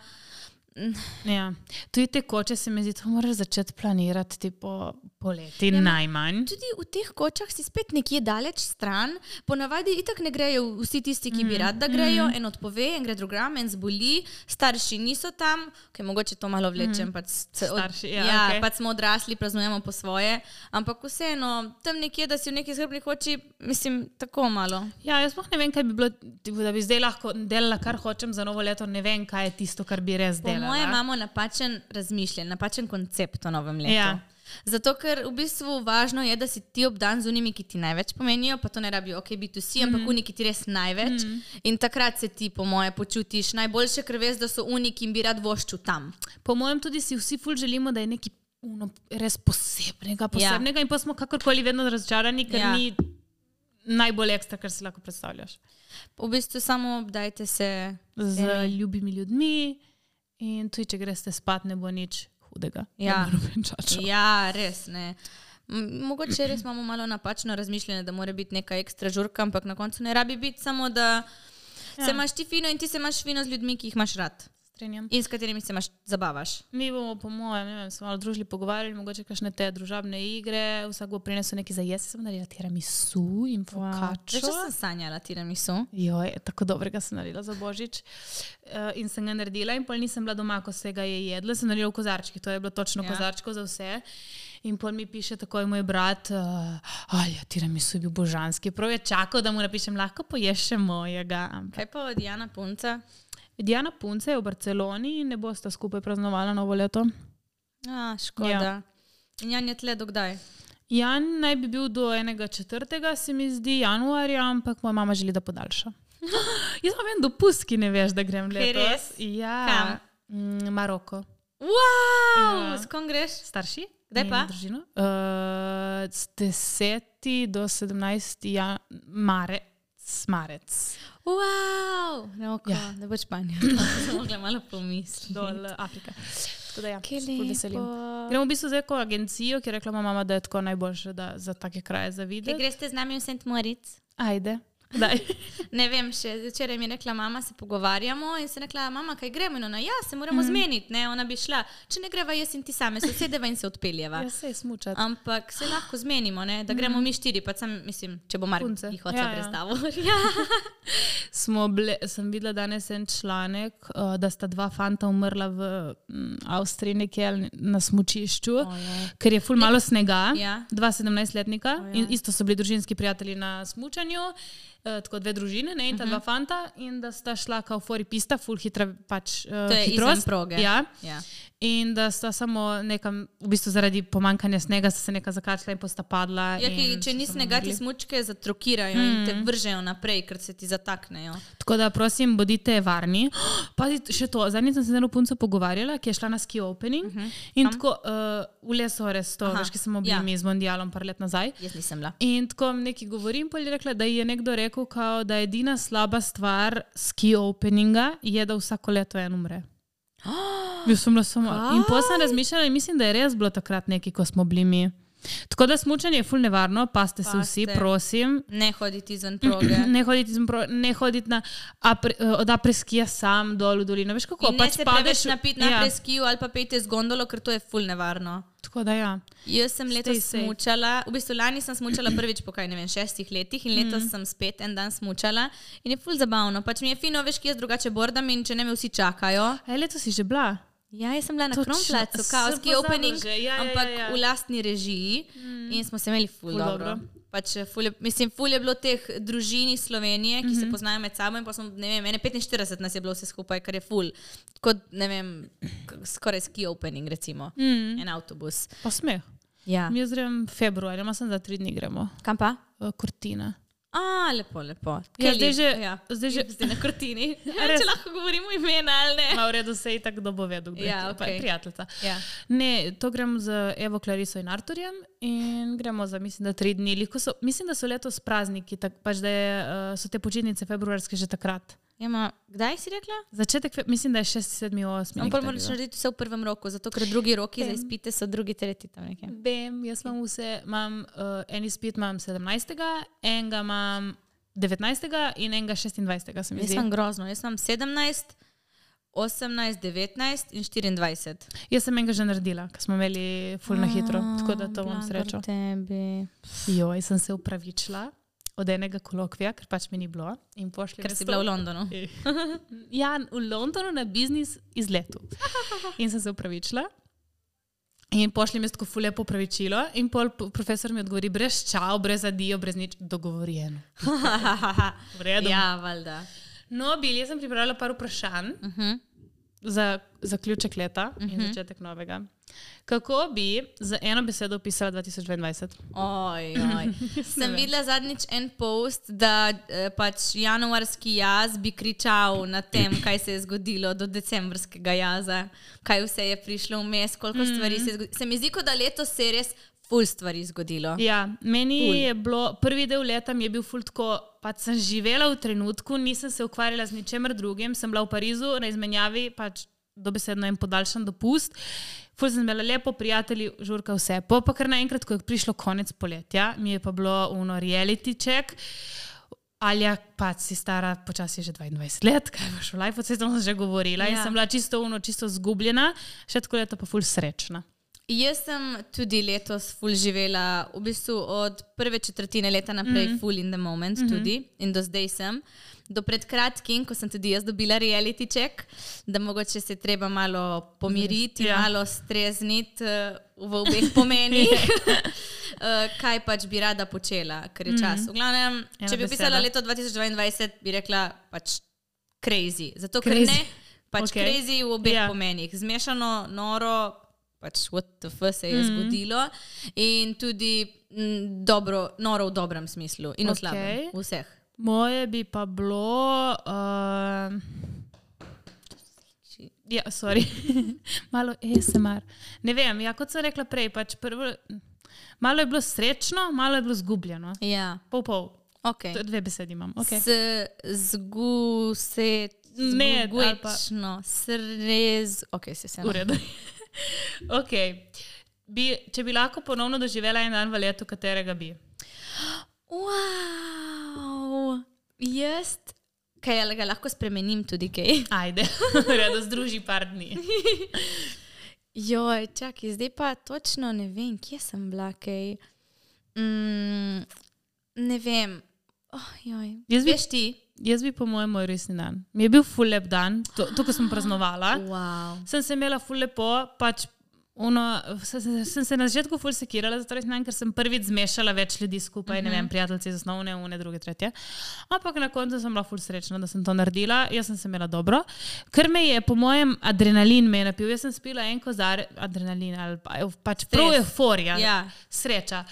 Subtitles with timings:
[1.26, 1.54] Ja.
[1.92, 4.94] Tudi te koče se mi zdi, da moraš začeti planirati tipo,
[5.24, 6.44] poleti ja, najmanj.
[6.46, 9.16] Tudi v teh kočah si spet nekje daleč stran,
[9.46, 13.04] ponavadi itak ne grejo vsi tisti, ki Mm, bi rad, da grejo, en odpove, en
[13.04, 17.12] gre drugam, en zboli, starši niso tam, okay, mogoče to malo vlečem.
[17.12, 17.80] Pač, se od- Mm.
[17.80, 18.62] Starši, ja, ja okej.
[18.62, 20.40] pač smo odrasli, praznujemo po svoje,
[20.72, 24.84] ampak vseeno, tam nekje, da si v neki skrbni koči, mislim, tako malo.
[25.04, 26.10] Ja, jaz sploh ne vem, kaj bi bilo,
[26.60, 28.86] da bi zdaj lahko delala, kar hočem za novo leto.
[28.86, 30.68] Ne vem, kaj je tisto, kar bi res Po delala.
[30.68, 33.94] mojem imamo napačen razmišljanje, napačen koncept o novem letu.
[33.94, 34.20] Ja.
[34.66, 38.14] Zato, ker v bistvu važno je, da si ti obdan z unimi, ki ti največ
[38.18, 40.12] pomenijo, pa to ne rabijo, ok, biti vsi, ampak mm.
[40.14, 41.26] uni, ki ti res največ.
[41.26, 41.42] Mm.
[41.72, 45.18] In takrat se ti, po moje, počutiš najboljše, ker veš, da so uni, ki jim
[45.18, 46.12] bi rad voščil tam.
[46.44, 48.34] Po mojem, tudi si vsi ful želimo, da je nekaj
[48.64, 50.86] uno, res posebnega, posebnega ja.
[50.86, 52.72] in pa smo kakorkoli vedno razočarani, ker ja.
[52.78, 52.94] ni
[53.84, 55.58] najbolj ekstra, kar si lahko predstavljaš.
[56.18, 58.78] V bistvu samo obdajte se z eni.
[58.78, 59.80] ljubimi ljudmi
[60.38, 62.86] in tudi, če greste spat, ne bo nič hudega.
[62.98, 63.26] Ja,
[64.00, 65.14] ja res ne.
[65.68, 70.04] Mogoče res imamo malo napačno razmišljanje, da mora biti neka ekstra žurka, ampak na koncu
[70.04, 71.24] ne rabi biti samo, da
[71.98, 72.06] ja.
[72.06, 74.53] se imaš ti fino in ti se imaš fino z ljudmi, ki jih imaš rad
[74.74, 75.08] strinjam.
[75.12, 76.62] In s katerimi se imaš zabavaš.
[76.72, 80.86] Mi bomo, po mojem, ne vem, se malo družili, pogovarjali, mogoče kakšne te družabne igre,
[80.90, 84.40] vsak bo prinesel nekaj za jesti, sem naredila tiramisu in fokačo.
[84.40, 84.48] Wow.
[84.48, 85.78] Že sem sanjala tiramisu.
[85.92, 88.02] Jo, je tako dobrega sem naredila za božič.
[88.64, 91.56] Uh, in sem ga naredila in pol nisem bila doma, ko se ga je jedla,
[91.56, 93.12] sem naredila v kozarčki, to je bilo točno ja.
[93.12, 94.00] kozarčko za vse.
[94.64, 98.72] In pol mi piše takoj moj brat, uh, ali ja, tiramisu je bil božanski.
[98.72, 101.50] Prav je čakal, da mu napišem, lahko poješ še mojega.
[101.76, 103.02] Kaj pa od Jana Punca?
[103.58, 107.06] Diana Punce je v Barceloni in ne boste skupaj praznovali novo leto.
[107.88, 108.50] A, škoda.
[108.50, 108.82] Ja.
[109.42, 110.38] In Jan je tle dokdaj?
[110.90, 115.32] Jan naj bi bil do enega četrtega, se mi zdi, januarja, ampak moja mama želi,
[115.32, 115.92] da podaljša.
[116.84, 118.84] Jaz imam en dopust, ki ne veš, da grem letos.
[118.84, 119.10] Res?
[119.18, 121.24] Ja, mm, Maroko.
[121.64, 122.78] Wow, ja.
[122.78, 123.40] s kom greš?
[123.48, 123.88] Starši?
[124.14, 124.44] Kdaj pa?
[124.50, 124.84] Družino.
[125.00, 128.76] Uh, z 10 do 17 ja,
[129.08, 129.64] marec.
[130.28, 130.76] Marec.
[131.26, 132.92] Wow, no, ja.
[132.92, 133.60] ne boš Španija.
[134.06, 135.34] Samo mogla malo pomisliti.
[135.34, 136.12] Dol Afrika.
[136.82, 137.00] Da, ja,
[138.30, 141.34] Gremo v bistvu za neko agencijo, ki je rekla mama, da je tako najboljše da,
[141.36, 142.58] za take kraje za videti.
[142.58, 143.46] Greste z nami v St.
[143.46, 144.00] Moritz?
[144.16, 144.60] Ajde.
[145.78, 149.30] ne vem, še včeraj mi je rekla, mama se pogovarjamo in se rekla, mama, kaj
[149.30, 149.60] gremo.
[149.60, 150.94] No, ja, se moramo mm zmeniti.
[150.94, 151.08] Ne?
[151.10, 154.22] Ona bi šla, če ne greva jaz in ti same, se sedeva in se odpeljeva.
[154.26, 155.00] ja, se smučati.
[155.02, 156.64] Ampak se lahko zmenimo, ne?
[156.64, 159.34] da gremo mm mi štiri, pa sem, mislim, če bo Marko jih hotel ja, ja.
[159.38, 159.80] predstavo.
[160.04, 161.68] Ja.
[161.72, 165.70] ble, sem videla danes en članek, uh, da sta dva fanta umrla v
[166.12, 168.98] um, Avstriji, nekje na smučišču, oh, ja.
[169.22, 170.58] ker je ful malo snega, ja.
[170.72, 171.96] dva sedemnajstletnika oh, ja.
[172.02, 174.28] in isto so bili družinski prijatelji na smučanju.
[174.84, 176.12] Eh, tako dve družine, ne, in ta uh -huh.
[176.12, 176.26] dva mhm.
[176.26, 180.26] fanta, in da sta šla kao fori pista, full hitra pač uh, hitrost.
[180.26, 180.56] Proge.
[180.56, 180.84] Ja.
[181.02, 181.22] ja.
[181.64, 186.04] In da sta samo nekam, v bistvu zaradi pomankanja snega, se nekaj zakačila in posta
[186.04, 186.58] padla.
[186.60, 189.04] Ja, ki, če ni snega, ti smočke zatrokirajo mm.
[189.04, 189.46] in te mhm.
[189.48, 191.34] vržejo naprej, ker se ti zataknejo.
[191.58, 193.30] Tako da prosim, bodite varni.
[193.80, 196.60] Pazite, še to, zadnjič sem se z eno punco pogovarjala, ki je šla na ski
[196.60, 197.08] opening.
[197.08, 197.24] Uh mhm.
[197.24, 197.48] -huh.
[197.56, 197.80] In Tam?
[197.80, 200.38] tako uh, v leso res to, veš, ki smo bili ja.
[200.38, 201.52] z mondialom par let nazaj.
[201.62, 202.12] Jaz nisem bila.
[202.20, 205.44] In tako nekaj govorim, pa je rekla, da je nekdo rekel, rekel, kao, da je
[205.44, 209.62] edina slaba stvar ski openinga, je, da vsako leto en umre.
[210.88, 211.50] Bil sem samo.
[211.76, 214.66] In potem sem razmišljala in mislim, da je res bilo takrat nekaj, ko smo bili
[214.66, 214.92] mi.
[215.48, 218.44] Tako da smučanje je fulno nevarno, pa ste se vsi, prosim.
[218.48, 219.78] Ne hoditi izven proge.
[219.96, 221.42] ne hoditi izven proge, ne hoditi na,
[221.80, 224.14] apre, eh, od apreskija sam dol v dolino.
[224.14, 224.52] Veš kako?
[224.52, 225.78] In pač se padeš na pit na ja.
[225.78, 228.42] apreskiju ali pa pejte z gondolo, ker to je fulno nevarno.
[228.64, 229.20] Tako da ja.
[229.46, 233.32] Jaz sem letos smučala, v bistvu lani sem smučala prvič po kaj ne vem, šestih
[233.32, 234.10] letih in letos mm.
[234.10, 235.50] sem spet en dan smučala
[235.84, 236.62] in je fulno zabavno.
[236.62, 239.58] Pač mi je fino, veš, ki jaz drugače bordam in če ne me vsi čakajo.
[239.68, 240.56] E, letos si že bila.
[240.94, 244.08] Ja, jaz sem bila na Kromplacu, kaoski opening, ja, ja, ampak ja, ja.
[244.14, 245.72] v lastni režiji mm.
[245.74, 246.86] in smo se imeli ful, ful dobro.
[246.86, 247.24] dobro.
[247.34, 250.60] Pač, ful je, mislim, ful je bilo teh družin iz Slovenije, ki mm -hmm.
[250.60, 250.72] se mhm.
[250.72, 253.76] poznajo med sabo in pa smo, ne vem, 45 nas je bilo vse skupaj, kar
[253.76, 254.12] je ful.
[254.62, 255.50] Kot, ne vem,
[256.06, 258.00] skoraj ski opening, recimo, mm.
[258.02, 258.68] en avtobus.
[258.84, 259.22] Pa smeh.
[259.66, 259.90] Ja.
[259.90, 262.10] Mi gremo februarja, ima sem za tri dni gremo.
[262.22, 262.56] Kam pa?
[262.98, 263.54] Kortina.
[263.94, 265.02] A, lepo, lepo.
[265.22, 265.94] Ja, zdaj že, ja.
[266.10, 267.36] zdaj že zdaj na krtini.
[267.46, 269.28] Ja, če lahko govorimo imena ali ne.
[269.38, 271.38] Ma v redu se je tako dobo vedel, kdo ja, je okay.
[271.38, 271.86] prijateljica.
[272.02, 272.18] Ja.
[272.50, 277.06] Ne, to gremo z Evo Clariso in Arturjem in gremo za, mislim, da tri dni.
[277.20, 281.16] So, mislim, da so letos prazniki, tak, pač da je, uh, so te počitnice februarske
[281.16, 281.78] že takrat.
[282.02, 283.16] Ja, ma, kdaj si rekla?
[283.32, 285.22] Začetek, mislim, da je 6, 7, 8.
[285.22, 287.70] Ampak moraš narediti vse v prvem roku, zato ker drugi roki Bem.
[287.70, 289.30] za izpite so drugi, tretji tam nekje.
[289.46, 292.74] Vem, jaz imam vse, imam uh, en izpit, imam 17.
[293.22, 294.16] enega imam
[294.56, 295.34] 19.
[295.38, 296.34] in enega 26.
[296.36, 298.36] Jaz sem grozno, jaz sem 17.
[299.14, 301.38] 18, 19 in 24.
[301.70, 305.42] Jaz sem enega že naredila, ker smo imeli fulno hitro, tako da to imam srečo.
[306.74, 308.08] Jo, jaz sem se upravičila
[308.56, 310.36] od enega kolokvija, ker pač mi ni bilo.
[310.54, 311.88] Ker si bila v Londonu.
[313.02, 315.24] ja, v Londonu na biznis izletu.
[315.98, 316.86] In sem se upravičila.
[318.14, 322.60] In pošlji mi tako fulje popravičilo, in pol profesor mi odgovori, brez čau, brez adijo,
[322.62, 323.80] brez nič, dogovorjeno.
[325.18, 325.50] V redu.
[325.50, 326.20] Ja, valjda.
[326.70, 328.54] No, bil sem pripravila par vprašanj.
[328.62, 329.00] Uh -huh.
[329.64, 331.34] Za zaključek leta uh -huh.
[331.34, 332.22] in začetek novega.
[332.86, 335.68] Kako bi za eno besedo opisala 2022?
[335.96, 337.24] Oj, oj.
[337.24, 343.20] Sem videla zadnjič en post, da eh, pač januarski jaz bi kričal na tem, kaj
[343.20, 345.48] se je zgodilo do decembrskega jaza,
[345.84, 348.18] kaj vse je prišlo vmes, koliko stvari se je zgodilo.
[348.18, 349.56] Se mi zdi, da letos se je res
[349.88, 350.96] ful stvari zgodilo.
[351.00, 351.98] Ja, meni ful.
[351.98, 355.98] je bilo, prvi del leta mi je bil ful tako, pač sem živela v trenutku,
[355.98, 360.58] nisem se ukvarjala z ničemer drugim, sem bila v Parizu na izmenjavi, pač dobesedno en
[360.58, 361.54] podaljšan dopust.
[362.18, 364.20] Ful sem imela lepo, prijatelji, žurka vse.
[364.30, 368.14] Po pa kar naenkrat, ko je prišlo konec poletja, mi je pa bilo uno reality
[368.18, 368.54] check.
[369.64, 373.44] Alja, pa si stara, počasi že 22 let, kaj imaš v life, vse to sem
[373.48, 374.10] že govorila.
[374.10, 374.12] Ja.
[374.12, 375.94] In sem bila čisto uno, čisto zgubljena,
[376.28, 377.64] še tako leta pa ful srečna.
[378.08, 383.20] Jaz sem tudi letos ful živela, v bistvu od prve četrtine leta naprej, mm -hmm.
[383.20, 384.10] full in the moment, mm -hmm.
[384.10, 385.42] tudi in do zdaj sem.
[385.90, 388.64] Do pred kratkim, ko sem tudi jaz dobila reality check,
[389.08, 391.58] da mogoče se treba malo pomiriti, ja.
[391.62, 398.00] malo strezniti uh, v obeh pomenih, uh, kaj pač bi rada počela, ker je čas.
[398.00, 398.10] -hmm.
[398.10, 401.60] V glavnem, Ena če bi opisala leto 2022, bi rekla pač
[402.26, 402.74] crazy.
[402.76, 403.26] Zato ker crazy.
[403.26, 403.46] ne,
[403.90, 404.24] pač okay.
[404.24, 405.08] crazy v obeh ja.
[405.08, 405.50] pomenih.
[405.54, 407.03] Zmešano, noro,
[407.44, 408.70] pač what the fuck se je mm.
[408.70, 409.20] zgodilo.
[409.76, 413.42] In tudi m, dobro, noro v dobrem smislu in v okay.
[413.44, 414.32] slabem, vseh.
[414.64, 416.38] Moje bi pa bilo.
[416.48, 417.36] Uh,
[419.70, 420.24] ja, sorry,
[421.16, 422.04] malo ASMR.
[422.44, 424.30] Ne vem, ja, kot sem rekla prej, pač prvo,
[425.20, 427.36] malo je bilo srečno, malo je bilo zgubljeno.
[427.42, 427.76] Ja.
[427.90, 428.32] Pol pol.
[428.64, 428.96] Okay.
[429.04, 429.74] Dve besedi imam.
[429.76, 430.00] Okay.
[430.64, 432.30] Zgu se.
[432.54, 435.24] Ne, gučno, srez.
[435.32, 435.88] Ok, se sem.
[435.90, 436.14] Uredu.
[437.40, 437.86] okay.
[438.46, 441.54] bi, če bi lahko ponovno doživela en dan v letu, katerega bi?
[442.72, 444.62] Wow.
[445.00, 445.58] Jaz,
[446.24, 448.04] kaj je, ga lahko spremenim tudi kaj.
[448.22, 448.46] Ajde,
[449.14, 450.18] da združi par dni.
[451.74, 455.36] Joj, čakaj, zdaj pa točno ne vem, kje sem bila, kaj.
[456.16, 457.04] Mm,
[457.76, 458.42] ne vem.
[458.94, 459.10] Oh,
[459.68, 460.26] jaz bi, ti?
[460.62, 462.04] Jaz bi, po mojem, moj resni dan.
[462.14, 464.58] Mi je bil full lep dan, to, to ko sem praznovala.
[464.70, 465.24] Wow.
[465.26, 466.30] Sem se imela full lepo,
[466.62, 466.86] pač
[467.36, 471.56] Uno, sem, sem se na začetku ful sekirala, zato znam, ker sem prvič zmešala več
[471.62, 472.24] ljudi skupaj, uh -huh.
[472.24, 472.50] ne vem, mhm.
[472.50, 474.12] prijatelji iz osnovne, une, druge, tretje.
[474.70, 477.68] Ampak na koncu sem bila ful srečna, da sem to naredila, jaz sem se imela
[477.68, 478.04] dobro.
[478.52, 480.70] Ker me je, po mojem, adrenalin me je napil.
[480.70, 484.70] Jaz sem spila en kozar, adrenalin ali pa, pač prav euforija, ja.
[484.90, 485.46] sreča.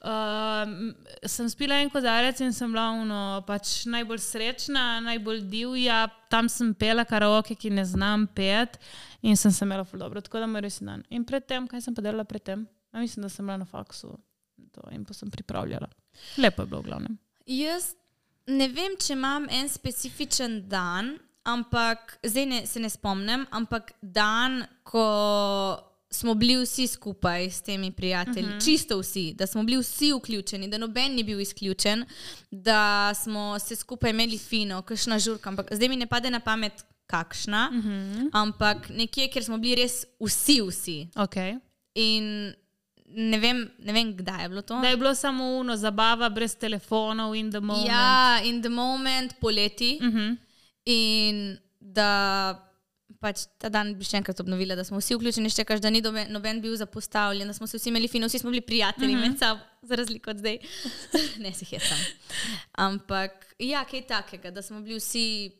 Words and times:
Uh, 0.00 0.92
sem 1.26 1.48
spila 1.50 1.74
en 1.74 1.90
kozarec 1.90 2.40
in 2.40 2.52
sem 2.52 2.72
bila 2.72 2.90
uno, 2.90 3.44
pač 3.46 3.86
najbolj 3.86 4.18
srečna, 4.18 5.00
najbolj 5.00 5.40
divja. 5.40 6.08
Tam 6.28 6.48
sem 6.48 6.74
pela 6.74 7.04
karaoke, 7.08 7.56
ki 7.56 7.70
ne 7.70 7.84
znam 7.84 8.26
pet. 8.34 8.78
In 9.22 9.36
sem 9.36 9.52
se 9.52 9.64
imela 9.64 9.84
ful 9.84 10.00
dobro, 10.00 10.20
tako 10.20 10.42
da 10.44 10.46
me 10.46 10.60
res 10.60 10.80
dan. 10.84 11.04
In 11.10 11.24
predtem, 11.24 11.68
kaj 11.68 11.86
sem 11.86 11.94
pa 11.96 12.04
delala 12.04 12.24
predtem? 12.28 12.66
Ja, 12.92 13.00
mislim, 13.00 13.22
da 13.22 13.28
sem 13.28 13.46
bila 13.46 13.58
na 13.60 13.68
faksu 13.68 14.12
to, 14.72 14.84
in 14.90 15.04
pa 15.04 15.14
sem 15.14 15.30
pripravljala. 15.30 15.88
Lepo 16.36 16.62
je 16.62 16.66
bilo, 16.66 16.82
v 16.82 16.84
glavnem. 16.84 17.18
Jaz 17.46 17.94
ne 18.48 18.68
vem, 18.72 18.96
če 19.00 19.12
imam 19.16 19.48
en 19.52 19.68
specifičen 19.68 20.62
dan, 20.68 21.16
ampak 21.48 22.18
zdaj 22.24 22.46
ne, 22.48 22.62
se 22.66 22.80
ne 22.80 22.90
spomnim, 22.92 23.46
ampak 23.56 23.92
dan, 24.02 24.62
ko 24.88 25.04
smo 26.10 26.34
bili 26.34 26.62
vsi 26.64 26.86
skupaj 26.86 27.50
s 27.50 27.62
temi 27.62 27.90
prijatelji, 27.92 28.44
uh 28.44 28.48
mhm. 28.48 28.58
-huh. 28.58 28.64
čisto 28.64 28.98
vsi, 28.98 29.34
da 29.34 29.46
smo 29.46 29.62
bili 29.62 29.78
vsi 29.78 30.12
vključeni, 30.12 30.68
da 30.68 30.78
noben 30.78 31.14
ni 31.14 31.22
bil 31.22 31.40
izključen, 31.40 32.04
da 32.50 33.14
smo 33.14 33.58
se 33.58 33.76
skupaj 33.76 34.10
imeli 34.10 34.38
fino, 34.38 34.82
kakšna 34.82 35.18
žurka. 35.18 35.48
Ampak 35.48 35.66
zdaj 35.72 35.88
mi 35.88 35.96
ne 35.96 36.06
pade 36.06 36.30
na 36.30 36.40
pamet, 36.40 36.84
kakšna, 37.06 37.68
uh 37.72 37.76
mhm. 37.76 37.88
-huh. 37.88 38.30
ampak 38.32 38.88
nekje, 38.88 39.28
kjer 39.28 39.44
smo 39.44 39.58
bili 39.58 39.74
res 39.74 40.04
vsi, 40.20 40.60
vsi. 40.62 41.08
Okay. 41.14 41.58
In 41.94 42.52
ne 43.06 43.38
vem, 43.38 43.70
ne 43.78 43.92
vem, 43.92 44.16
kdaj 44.16 44.42
je 44.42 44.48
bilo 44.48 44.62
to. 44.62 44.80
Da 44.80 44.88
je 44.88 44.96
bilo 44.96 45.14
samo 45.14 45.44
uno, 45.44 45.76
zabava 45.76 46.28
brez 46.28 46.56
telefonov 46.56 47.34
in 47.34 47.50
the 47.50 47.60
moment. 47.60 47.88
Ja, 47.88 48.40
in 48.44 48.60
the 48.62 48.68
moment, 48.68 49.34
poleti. 49.40 49.98
Uh 50.00 50.06
mhm. 50.06 50.18
-huh. 50.18 50.36
In 50.84 51.58
da 51.80 52.67
pač 53.20 53.46
ta 53.58 53.68
dan 53.72 53.94
bi 53.98 54.06
še 54.06 54.20
enkrat 54.20 54.40
obnovila, 54.40 54.76
da 54.78 54.84
smo 54.86 55.00
vsi 55.00 55.16
vključeni, 55.18 55.50
še 55.50 55.64
kaž, 55.68 55.82
da 55.82 55.90
ni 55.90 56.02
doben, 56.04 56.30
noben 56.32 56.60
bil 56.62 56.76
zapostavljen, 56.78 57.48
da 57.50 57.56
smo 57.56 57.66
se 57.66 57.80
vsi 57.80 57.90
imeli 57.90 58.08
fino, 58.08 58.28
vsi 58.30 58.38
smo 58.38 58.50
bili 58.54 58.62
prijatelji 58.62 59.14
uh 59.14 59.20
-huh. 59.20 59.28
med 59.28 59.38
sabo, 59.38 59.60
za 59.82 59.96
razliko 59.96 60.30
od 60.30 60.38
zdaj. 60.38 60.58
ne 61.44 61.52
si 61.52 61.66
jih 61.70 61.82
sem. 61.82 61.98
Ampak 62.72 63.54
ja, 63.58 63.84
kaj 63.84 64.06
takega, 64.06 64.50
da 64.50 64.62
smo 64.62 64.80
bili 64.80 64.98
vsi 64.98 65.50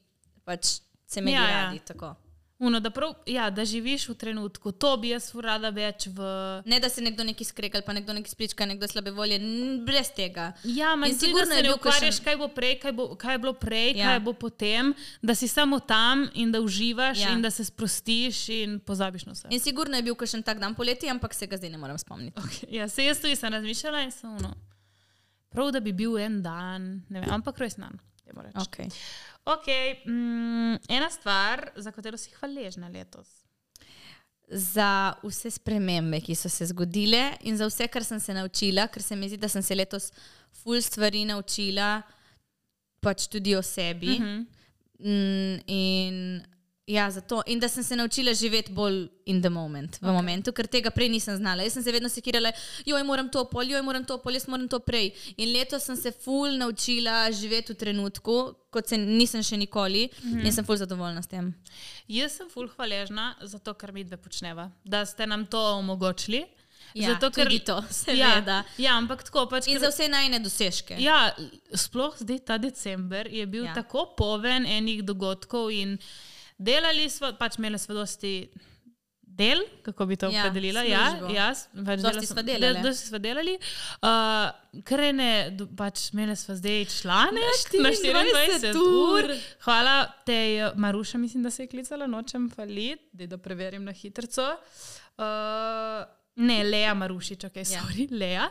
pač 0.45 0.81
se 1.07 1.21
mi 1.21 1.33
ja, 1.33 1.43
ja, 1.43 1.65
radi. 1.65 1.79
Tako. 1.79 2.15
Uno, 2.59 2.81
da, 2.81 2.91
prav, 2.91 3.15
ja, 3.27 3.51
da 3.51 3.65
živiš 3.65 4.09
v 4.09 4.15
trenutku, 4.15 4.73
to 4.73 4.97
bi 4.97 5.13
jaz 5.13 5.31
rada 5.35 5.71
več. 5.71 6.09
V... 6.11 6.23
Ne, 6.67 6.81
da 6.83 6.89
se 6.91 7.03
nekdo 7.05 7.23
nekaj 7.23 7.47
skregal, 7.53 7.85
pa 7.87 7.95
nekdo 7.95 8.17
nekaj 8.17 8.33
sprička, 8.35 8.67
nekdo 8.67 8.89
slabe 8.91 9.13
volje, 9.15 9.39
brez 9.87 10.11
tega. 10.17 10.49
Ja, 10.65 10.97
manj 10.99 11.15
sigurno 11.21 11.55
je, 11.55 11.63
da 11.63 11.63
se 11.63 11.69
ne 11.69 11.75
ukvarjaš, 11.77 12.19
kaj 12.25 12.39
bo 12.41 12.49
prej, 12.51 12.75
kaj, 12.83 12.95
bo, 12.99 13.07
kaj 13.21 13.39
je 13.39 13.43
bilo 13.45 13.53
prej, 13.55 13.93
ja. 14.01 14.09
kaj 14.09 14.19
bo 14.27 14.35
potem, 14.35 14.91
da 15.23 15.39
si 15.39 15.47
samo 15.49 15.79
tam 15.79 16.27
in 16.35 16.51
da 16.53 16.59
uživaš 16.61 17.23
ja. 17.23 17.31
in 17.31 17.47
da 17.47 17.51
se 17.55 17.65
sprostiš 17.65 18.49
in 18.49 18.81
pozabiš 18.83 19.29
na 19.31 19.39
vse. 19.39 19.53
In 19.55 19.63
sigurno 19.63 19.95
je 19.95 20.09
bil 20.11 20.19
še 20.19 20.41
en 20.41 20.47
tak 20.51 20.59
dan 20.59 20.75
poleti, 20.75 21.07
ampak 21.07 21.39
se 21.39 21.47
ga 21.47 21.63
zdaj 21.63 21.71
ne 21.71 21.79
morem 21.79 21.99
spomniti. 21.99 22.35
Okay. 22.43 22.73
Ja, 22.75 22.91
se 22.91 23.07
jaz 23.07 23.23
tudi 23.23 23.39
sem 23.39 23.55
razmišljala 23.55 24.03
in 24.03 24.11
sem, 24.11 24.35
no, 24.43 24.51
prav 25.55 25.71
da 25.79 25.85
bi 25.85 25.95
bil 25.95 26.19
en 26.19 26.43
dan, 26.43 26.91
ne 27.07 27.23
vem, 27.23 27.31
ampak 27.39 27.63
res 27.63 27.79
dan. 27.79 28.03
Okay. 28.67 28.91
Okay, 29.49 29.95
mm, 30.05 30.77
ena 30.89 31.11
stvar, 31.11 31.71
za 31.77 31.93
katero 31.93 32.17
si 32.21 32.31
hvaležna 32.37 32.89
letos. 32.89 33.29
Za 34.49 35.15
vse 35.23 35.51
spremembe, 35.51 36.21
ki 36.21 36.37
so 36.37 36.51
se 36.53 36.67
zgodile, 36.69 37.23
in 37.49 37.57
za 37.57 37.69
vse, 37.69 37.89
kar 37.89 38.05
sem 38.05 38.21
se 38.21 38.37
naučila, 38.37 38.87
ker 38.93 39.03
se 39.03 39.17
mi 39.17 39.29
zdi, 39.29 39.41
da 39.41 39.49
sem 39.49 39.65
se 39.65 39.77
letos 39.77 40.11
ful 40.61 40.83
stvari 40.85 41.25
naučila, 41.29 42.03
pač 43.01 43.25
tudi 43.33 43.57
o 43.57 43.63
sebi. 43.63 44.19
Uh 44.19 44.21
mhm. 44.21 44.39
-huh. 44.39 44.47
mm, 44.99 45.61
in 45.67 46.45
Ja, 46.89 47.11
zato. 47.11 47.43
In 47.47 47.61
da 47.61 47.69
sem 47.69 47.85
se 47.85 47.97
naučila 47.97 48.33
živeti 48.35 48.73
bolj 48.73 49.09
in 49.25 49.43
the 49.43 49.51
moment, 49.51 49.99
v 50.01 50.07
okay. 50.07 50.13
momentu, 50.13 50.53
ker 50.57 50.67
tega 50.67 50.91
prej 50.91 51.11
nisem 51.13 51.37
znala. 51.37 51.63
Jaz 51.63 51.75
sem 51.77 51.83
se 51.85 51.93
vedno 51.93 52.09
sekirala, 52.09 52.53
joj, 52.89 53.05
moram 53.05 53.29
to 53.29 53.43
pol, 53.51 53.69
joj, 53.69 53.83
moram 53.85 54.07
to 54.09 54.17
pol, 54.23 54.33
jaz 54.33 54.47
moram 54.49 54.65
to 54.73 54.81
prej. 54.81 55.11
In 55.37 55.53
letos 55.53 55.85
sem 55.85 55.97
se 56.01 56.13
ful 56.25 56.57
naučila 56.57 57.27
živeti 57.33 57.77
v 57.77 57.77
trenutku, 57.85 58.39
kot 58.73 58.89
se 58.89 58.97
nisem 58.97 59.43
še 59.45 59.57
nikoli 59.61 60.09
mm 60.09 60.33
-hmm. 60.33 60.47
in 60.47 60.53
sem 60.53 60.65
ful 60.65 60.77
zadovoljna 60.77 61.23
s 61.23 61.29
tem. 61.29 61.55
Jaz 62.09 62.33
sem 62.33 62.49
ful 62.49 62.69
hvaležna 62.69 63.35
za 63.43 63.59
to, 63.59 63.75
kar 63.75 63.93
mi 63.93 64.05
dve 64.05 64.17
počneva, 64.17 64.71
da 64.85 65.05
ste 65.07 65.27
nam 65.27 65.47
to 65.47 65.61
omogočili. 65.77 66.47
Ja, 66.95 67.13
Zato, 67.13 67.31
ker 67.31 67.53
je 67.53 67.59
to, 67.59 67.83
seveda. 68.05 68.65
Ja, 68.65 68.65
ja, 68.79 68.97
ampak 68.97 69.23
tako 69.23 69.47
pač. 69.47 69.67
In 69.67 69.77
ker, 69.77 69.81
za 69.81 69.91
vse 69.93 70.09
najne 70.09 70.39
dosežke. 70.39 70.97
Ja, 71.03 71.35
sploh 71.75 72.17
zdaj 72.17 72.39
ta 72.39 72.59
december 72.59 73.29
je 73.29 73.47
bil 73.47 73.65
ja. 73.65 73.75
tako 73.75 74.15
poven 74.17 74.67
enih 74.67 75.05
dogodkov 75.05 75.71
in 75.71 75.99
delali 76.59 77.09
smo, 77.09 77.33
pač 77.35 77.59
imeli 77.59 77.79
smo 77.79 77.95
dosti 77.95 78.51
del, 79.23 79.59
kako 79.83 80.07
bi 80.07 80.17
to 80.17 80.27
Ja, 80.27 80.41
opredelila. 80.41 80.83
Ja, 80.83 81.11
službo. 81.11 81.31
jaz, 81.31 81.59
pač 81.79 82.01
Dosti 82.01 82.27
sem- 82.29 82.43
delale. 82.43 82.73
del- 82.73 82.83
Dosti 82.83 83.07
smo 83.07 83.19
delali. 83.21 83.55
Uh, 84.03 84.09
krene, 84.83 85.29
pač 85.77 86.13
imeli 86.13 86.37
smo 86.37 86.55
zdaj 86.57 86.85
članek 86.87 87.35
Na 87.35 87.83
na 87.83 87.91
24 87.91 88.25
24 88.59 88.77
ur. 88.77 89.31
Hvala 89.61 89.95
tej 90.25 90.51
Maruša, 90.77 91.19
mislim, 91.19 91.43
da 91.43 91.51
se 91.51 91.63
je 91.63 91.69
klicala, 91.69 92.07
nočem 92.09 92.51
faliti, 92.51 93.05
da, 93.13 93.27
da 93.27 93.39
preverim 93.39 93.85
na 93.85 93.93
hitrico. 93.93 94.49
Uh, 95.17 96.18
Ne, 96.39 96.63
Lea 96.63 96.95
Marušič, 96.95 97.45
ok, 97.45 97.57
Ja. 97.57 97.65
sorry, 97.65 98.05
ja. 98.05 98.17
Lea. 98.17 98.45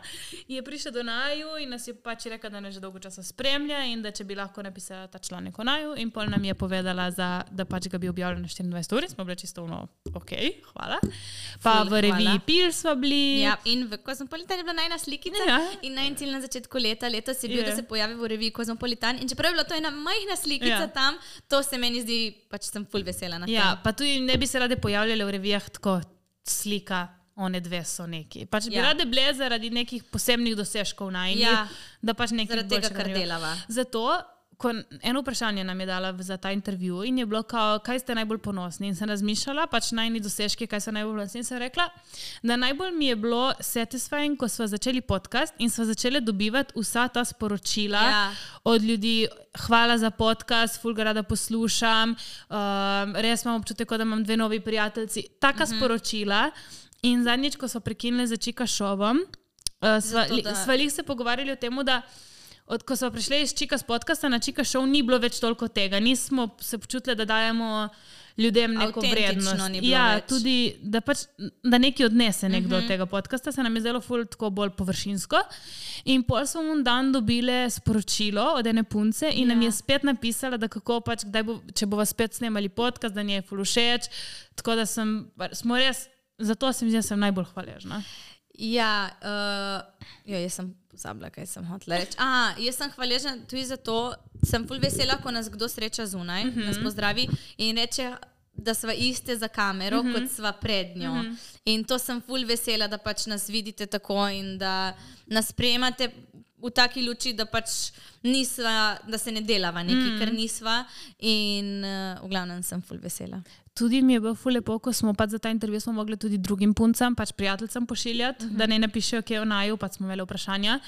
Je 0.48 0.60
prišla 0.62 0.92
do 0.92 1.04
Naju 1.04 1.56
in 1.58 1.70
nas 1.70 1.88
je 1.88 1.94
pač 1.96 2.26
rekla, 2.26 2.50
da 2.50 2.60
nas 2.60 2.74
že 2.74 2.80
dolgo 2.80 3.00
časa 3.00 3.24
spremlja 3.24 3.80
in 3.86 4.02
da 4.02 4.12
če 4.12 4.24
bi 4.24 4.36
lahko 4.36 4.60
napisala 4.62 5.08
ta 5.08 5.20
članek 5.20 5.56
o 5.56 5.64
Naju. 5.64 5.94
In 5.96 6.12
pol 6.12 6.28
nam 6.28 6.44
je 6.44 6.54
povedala, 6.54 7.12
za, 7.12 7.28
da 7.50 7.66
pač 7.66 7.88
ga 7.88 7.98
bi 7.98 8.10
objavili 8.10 8.42
na 8.42 8.48
24 8.48 8.68
ur 8.94 9.04
in 9.04 9.10
smo 9.10 9.24
bili 9.24 9.38
čisto 9.38 9.64
no, 9.64 9.80
ok, 10.14 10.32
hvala. 10.68 11.00
Pa 11.64 11.78
Ful, 11.78 11.90
v 11.90 12.02
reviji 12.02 12.28
hvala. 12.28 12.40
Pil 12.42 12.72
smo 12.72 12.96
bili. 12.96 13.40
Ja, 13.40 13.56
in 13.66 13.88
v 13.88 13.98
Kozmopolitan 14.00 14.58
je 14.58 14.64
bila 14.64 14.74
najna 14.76 14.98
slikica. 14.98 15.44
Ja. 15.48 15.60
In 15.82 15.94
najn 15.94 16.16
cilj 16.16 16.32
na 16.32 16.42
začetku 16.42 16.78
leta, 16.78 17.08
letos 17.08 17.40
je 17.40 17.48
bil, 17.48 17.58
Je. 17.58 17.66
da 17.66 17.76
se 17.76 17.84
pojavi 17.84 18.14
v 18.16 18.28
reviji 18.28 18.52
Kozmopolitan. 18.52 19.16
In 19.16 19.28
čeprav 19.28 19.50
je 19.50 19.56
bila 19.56 19.64
to 19.64 19.76
ena 19.76 19.90
majhna 19.92 20.36
slikica 20.36 20.68
Ja. 20.82 20.88
tam, 20.90 21.16
to 21.48 21.64
se 21.64 21.78
meni 21.78 22.02
zdi, 22.02 22.20
pač 22.50 22.64
sem 22.66 22.86
full 22.86 23.04
vesela 23.04 23.38
na 23.38 23.46
Ja, 23.48 23.74
tem. 23.74 23.84
pa 23.84 23.92
tudi 23.94 24.20
ne 24.22 24.36
bi 24.36 24.46
se 24.46 24.60
rade 24.60 24.76
pojavljale 24.78 25.24
v 25.24 25.32
revijah 25.32 25.70
tako 25.70 26.02
slika. 26.44 27.08
One 27.38 27.60
dve 27.60 27.84
so 27.86 28.08
neki. 28.08 28.46
Pač 28.46 28.66
bi 28.68 28.76
Ja. 28.76 28.84
rade 28.84 29.06
bile 29.06 29.34
zaradi 29.34 29.70
nekih 29.70 30.04
posebnih 30.04 30.56
dosežkov 30.58 31.12
najnih, 31.12 31.42
Ja. 31.42 31.68
da 32.02 32.14
pač 32.14 32.32
nekaj 32.32 32.56
Zaradi 32.58 32.70
tega, 32.76 32.90
kar 32.90 33.06
delava. 33.14 33.54
Zato, 33.68 34.18
ko 34.58 34.72
eno 35.02 35.22
vprašanje 35.22 35.64
nam 35.64 35.80
je 35.80 35.86
dala 35.86 36.14
za 36.20 36.38
ta 36.38 36.52
intervju 36.52 37.04
in 37.04 37.18
je 37.18 37.26
bilo, 37.26 37.44
kao, 37.44 37.80
kaj 37.80 38.00
ste 38.00 38.16
najbolj 38.16 38.38
ponosni. 38.38 38.88
In 38.88 38.96
sem 38.96 39.10
razmišljala, 39.10 39.68
pač 39.68 39.92
najni 39.92 40.20
dosežki, 40.20 40.66
kaj 40.68 40.82
so 40.82 40.92
najbolj 40.92 41.14
ponosni. 41.14 41.38
In 41.38 41.44
sem 41.46 41.58
rekla, 41.62 41.86
da 42.44 42.56
najbolj 42.56 42.92
mi 42.92 43.06
je 43.06 43.16
bilo 43.16 43.54
satisfying, 43.60 44.38
ko 44.38 44.48
smo 44.48 44.66
začeli 44.68 45.02
podcast 45.02 45.54
in 45.60 45.70
smo 45.70 45.86
začeli 45.86 46.22
dobivati 46.22 46.74
vsa 46.76 47.08
ta 47.08 47.26
sporočila 47.26 48.02
Ja. 48.02 48.32
od 48.64 48.82
ljudi. 48.82 49.28
Hvala 49.68 49.98
za 49.98 50.10
podcast, 50.10 50.82
ful 50.82 50.94
ga 50.94 51.04
rada 51.04 51.24
poslušam. 51.24 52.16
Um, 52.50 53.16
res 53.16 53.46
imam 53.46 53.62
občutek, 53.62 53.90
da 53.90 54.02
imam 54.04 54.24
dve 54.24 54.38
novi 54.38 54.60
prijatelji. 54.60 55.24
Taka 55.40 55.64
uh 55.64 55.70
-huh. 55.70 55.78
sporočila. 55.78 56.52
In 57.02 57.24
zadnjič, 57.24 57.56
ko 57.56 57.68
so 57.68 57.80
prekinili 57.80 58.28
za 58.28 58.38
Čika 58.38 58.68
šovom, 58.68 59.18
uh, 59.18 60.00
sva, 60.02 60.26
Zato, 60.28 60.42
da- 60.42 60.56
sva 60.56 60.74
lih 60.74 60.94
se 60.94 61.04
pogovarjali 61.04 61.52
o 61.52 61.56
tem, 61.56 61.84
da 61.86 62.02
od, 62.68 62.84
ko 62.84 62.96
smo 62.96 63.12
prišli 63.12 63.42
iz 63.42 63.54
Čika 63.54 63.78
podcasta 63.88 64.30
na 64.30 64.40
Čika 64.40 64.64
šov, 64.64 64.88
ni 64.88 65.04
bilo 65.04 65.20
več 65.20 65.40
toliko 65.40 65.68
tega. 65.68 66.00
Nismo 66.00 66.50
se 66.60 66.78
počutili, 66.78 67.16
da 67.16 67.26
dajemo 67.26 67.90
ljudem 68.38 68.74
neko 68.74 69.00
vrednost. 69.00 69.62
ja, 69.82 70.16
več. 70.16 70.26
tudi 70.30 70.76
da, 70.82 71.02
pač, 71.02 71.24
da 71.64 71.78
nekaj 71.78 72.06
odnese 72.06 72.50
nekdo 72.50 72.76
uh 72.76 72.82
-huh. 72.82 72.84
od 72.84 72.88
tega 72.88 73.06
podcasta, 73.06 73.52
se 73.52 73.64
nam 73.64 73.76
je 73.76 73.82
zelo 73.82 74.02
ful 74.02 74.26
tako 74.26 74.50
bolj 74.50 74.70
površinsko. 74.70 75.38
In 76.06 76.24
pol 76.24 76.46
smo 76.46 76.64
mu 76.64 76.84
dan 76.84 77.12
dobile 77.12 77.70
sporočilo 77.70 78.54
od 78.58 78.68
ene 78.68 78.84
punce 78.84 79.32
in 79.34 79.50
ja. 79.50 79.56
nam 79.56 79.62
je 79.62 79.72
spet 79.72 80.04
napisala, 80.04 80.58
da 80.58 80.68
kako 80.68 81.00
pač, 81.02 81.24
bo, 81.44 81.62
če 81.76 81.86
bomo 81.86 82.06
spet 82.06 82.34
snemali 82.34 82.70
podcast, 82.70 83.16
da 83.16 83.24
njej 83.24 83.36
je 83.36 83.42
ful 83.42 83.64
všeč. 83.64 84.10
Tako 84.56 84.76
da 84.76 84.86
sem, 84.86 85.32
smo 85.54 85.78
res, 85.78 86.08
zato 86.38 86.74
se 86.74 86.86
mi 86.86 86.92
zdi, 86.92 86.98
da 86.98 87.02
sem 87.02 87.20
najbolj 87.20 87.46
hvaležna. 87.54 88.04
Ja, 88.58 89.10
uh, 89.22 90.08
jo, 90.26 90.38
jaz 90.38 90.54
sem 90.58 90.72
pozabila, 90.90 91.30
kaj 91.30 91.46
sem 91.46 91.66
hotela 91.70 92.00
reči. 92.02 92.18
Aha, 92.18 92.56
jaz 92.62 92.80
sem 92.80 92.94
hvaležna 92.96 93.36
tudi 93.50 93.66
zato, 93.70 93.98
sem 94.46 94.66
ful 94.68 94.82
vesela, 94.82 95.20
ko 95.22 95.34
nas 95.34 95.50
kdo 95.54 95.70
sreča 95.70 96.08
zunaj, 96.10 96.48
uh 96.48 96.56
-huh. 96.56 96.66
nas 96.66 96.80
pozdravi 96.84 97.28
in 97.58 97.78
reče, 97.78 98.16
da 98.54 98.74
sva 98.74 98.94
iste 98.94 99.36
za 99.38 99.48
kamero, 99.48 100.00
uh 100.00 100.06
-huh. 100.06 100.14
kot 100.14 100.32
sva 100.32 100.52
pred 100.52 100.98
njo. 100.98 101.12
Uh 101.12 101.18
-huh. 101.18 101.36
In 101.66 101.84
to 101.84 102.00
sem 102.00 102.22
ful 102.22 102.46
vesela, 102.46 102.88
da 102.88 102.98
pač 102.98 103.26
nas 103.26 103.50
vidite 103.50 103.86
tako 103.86 104.30
in 104.30 104.58
da 104.58 104.94
nas 105.26 105.48
sprejemate 105.48 106.10
v 106.58 106.70
taki 106.70 107.02
luči, 107.06 107.34
da 107.34 107.46
pač 107.46 107.92
nisva, 108.24 108.98
da 109.08 109.18
se 109.18 109.32
ne 109.32 109.42
delava 109.42 109.84
nekaj, 109.84 110.12
mm. 110.12 110.20
ker 110.20 110.34
nisva. 110.34 110.86
In 111.20 111.84
uh, 111.84 112.24
v 112.24 112.30
glavnem 112.30 112.64
sem 112.64 112.82
ful 112.82 112.98
vesela. 112.98 113.42
Tudi 113.78 114.02
mi 114.02 114.14
je 114.14 114.20
bilo 114.20 114.36
ful 114.36 114.54
lepo, 114.54 114.80
ko 114.80 114.94
smo 114.94 115.14
pač 115.14 115.30
za 115.30 115.40
ta 115.40 115.50
intervju 115.50 115.80
smo 115.80 115.94
mogli 115.94 116.18
tudi 116.18 116.38
drugim 116.38 116.74
puncam, 116.74 117.16
pač 117.16 117.32
prijateljem 117.32 117.86
pošiljati, 117.86 118.46
uh 118.46 118.52
-huh. 118.52 118.58
da 118.58 118.66
ne 118.66 118.80
napišejo, 118.80 119.22
kje 119.22 119.36
je 119.36 119.46
naju, 119.46 119.78
pa 119.78 119.88
smo 119.88 120.06
imeli 120.06 120.24
vprašanja. 120.24 120.80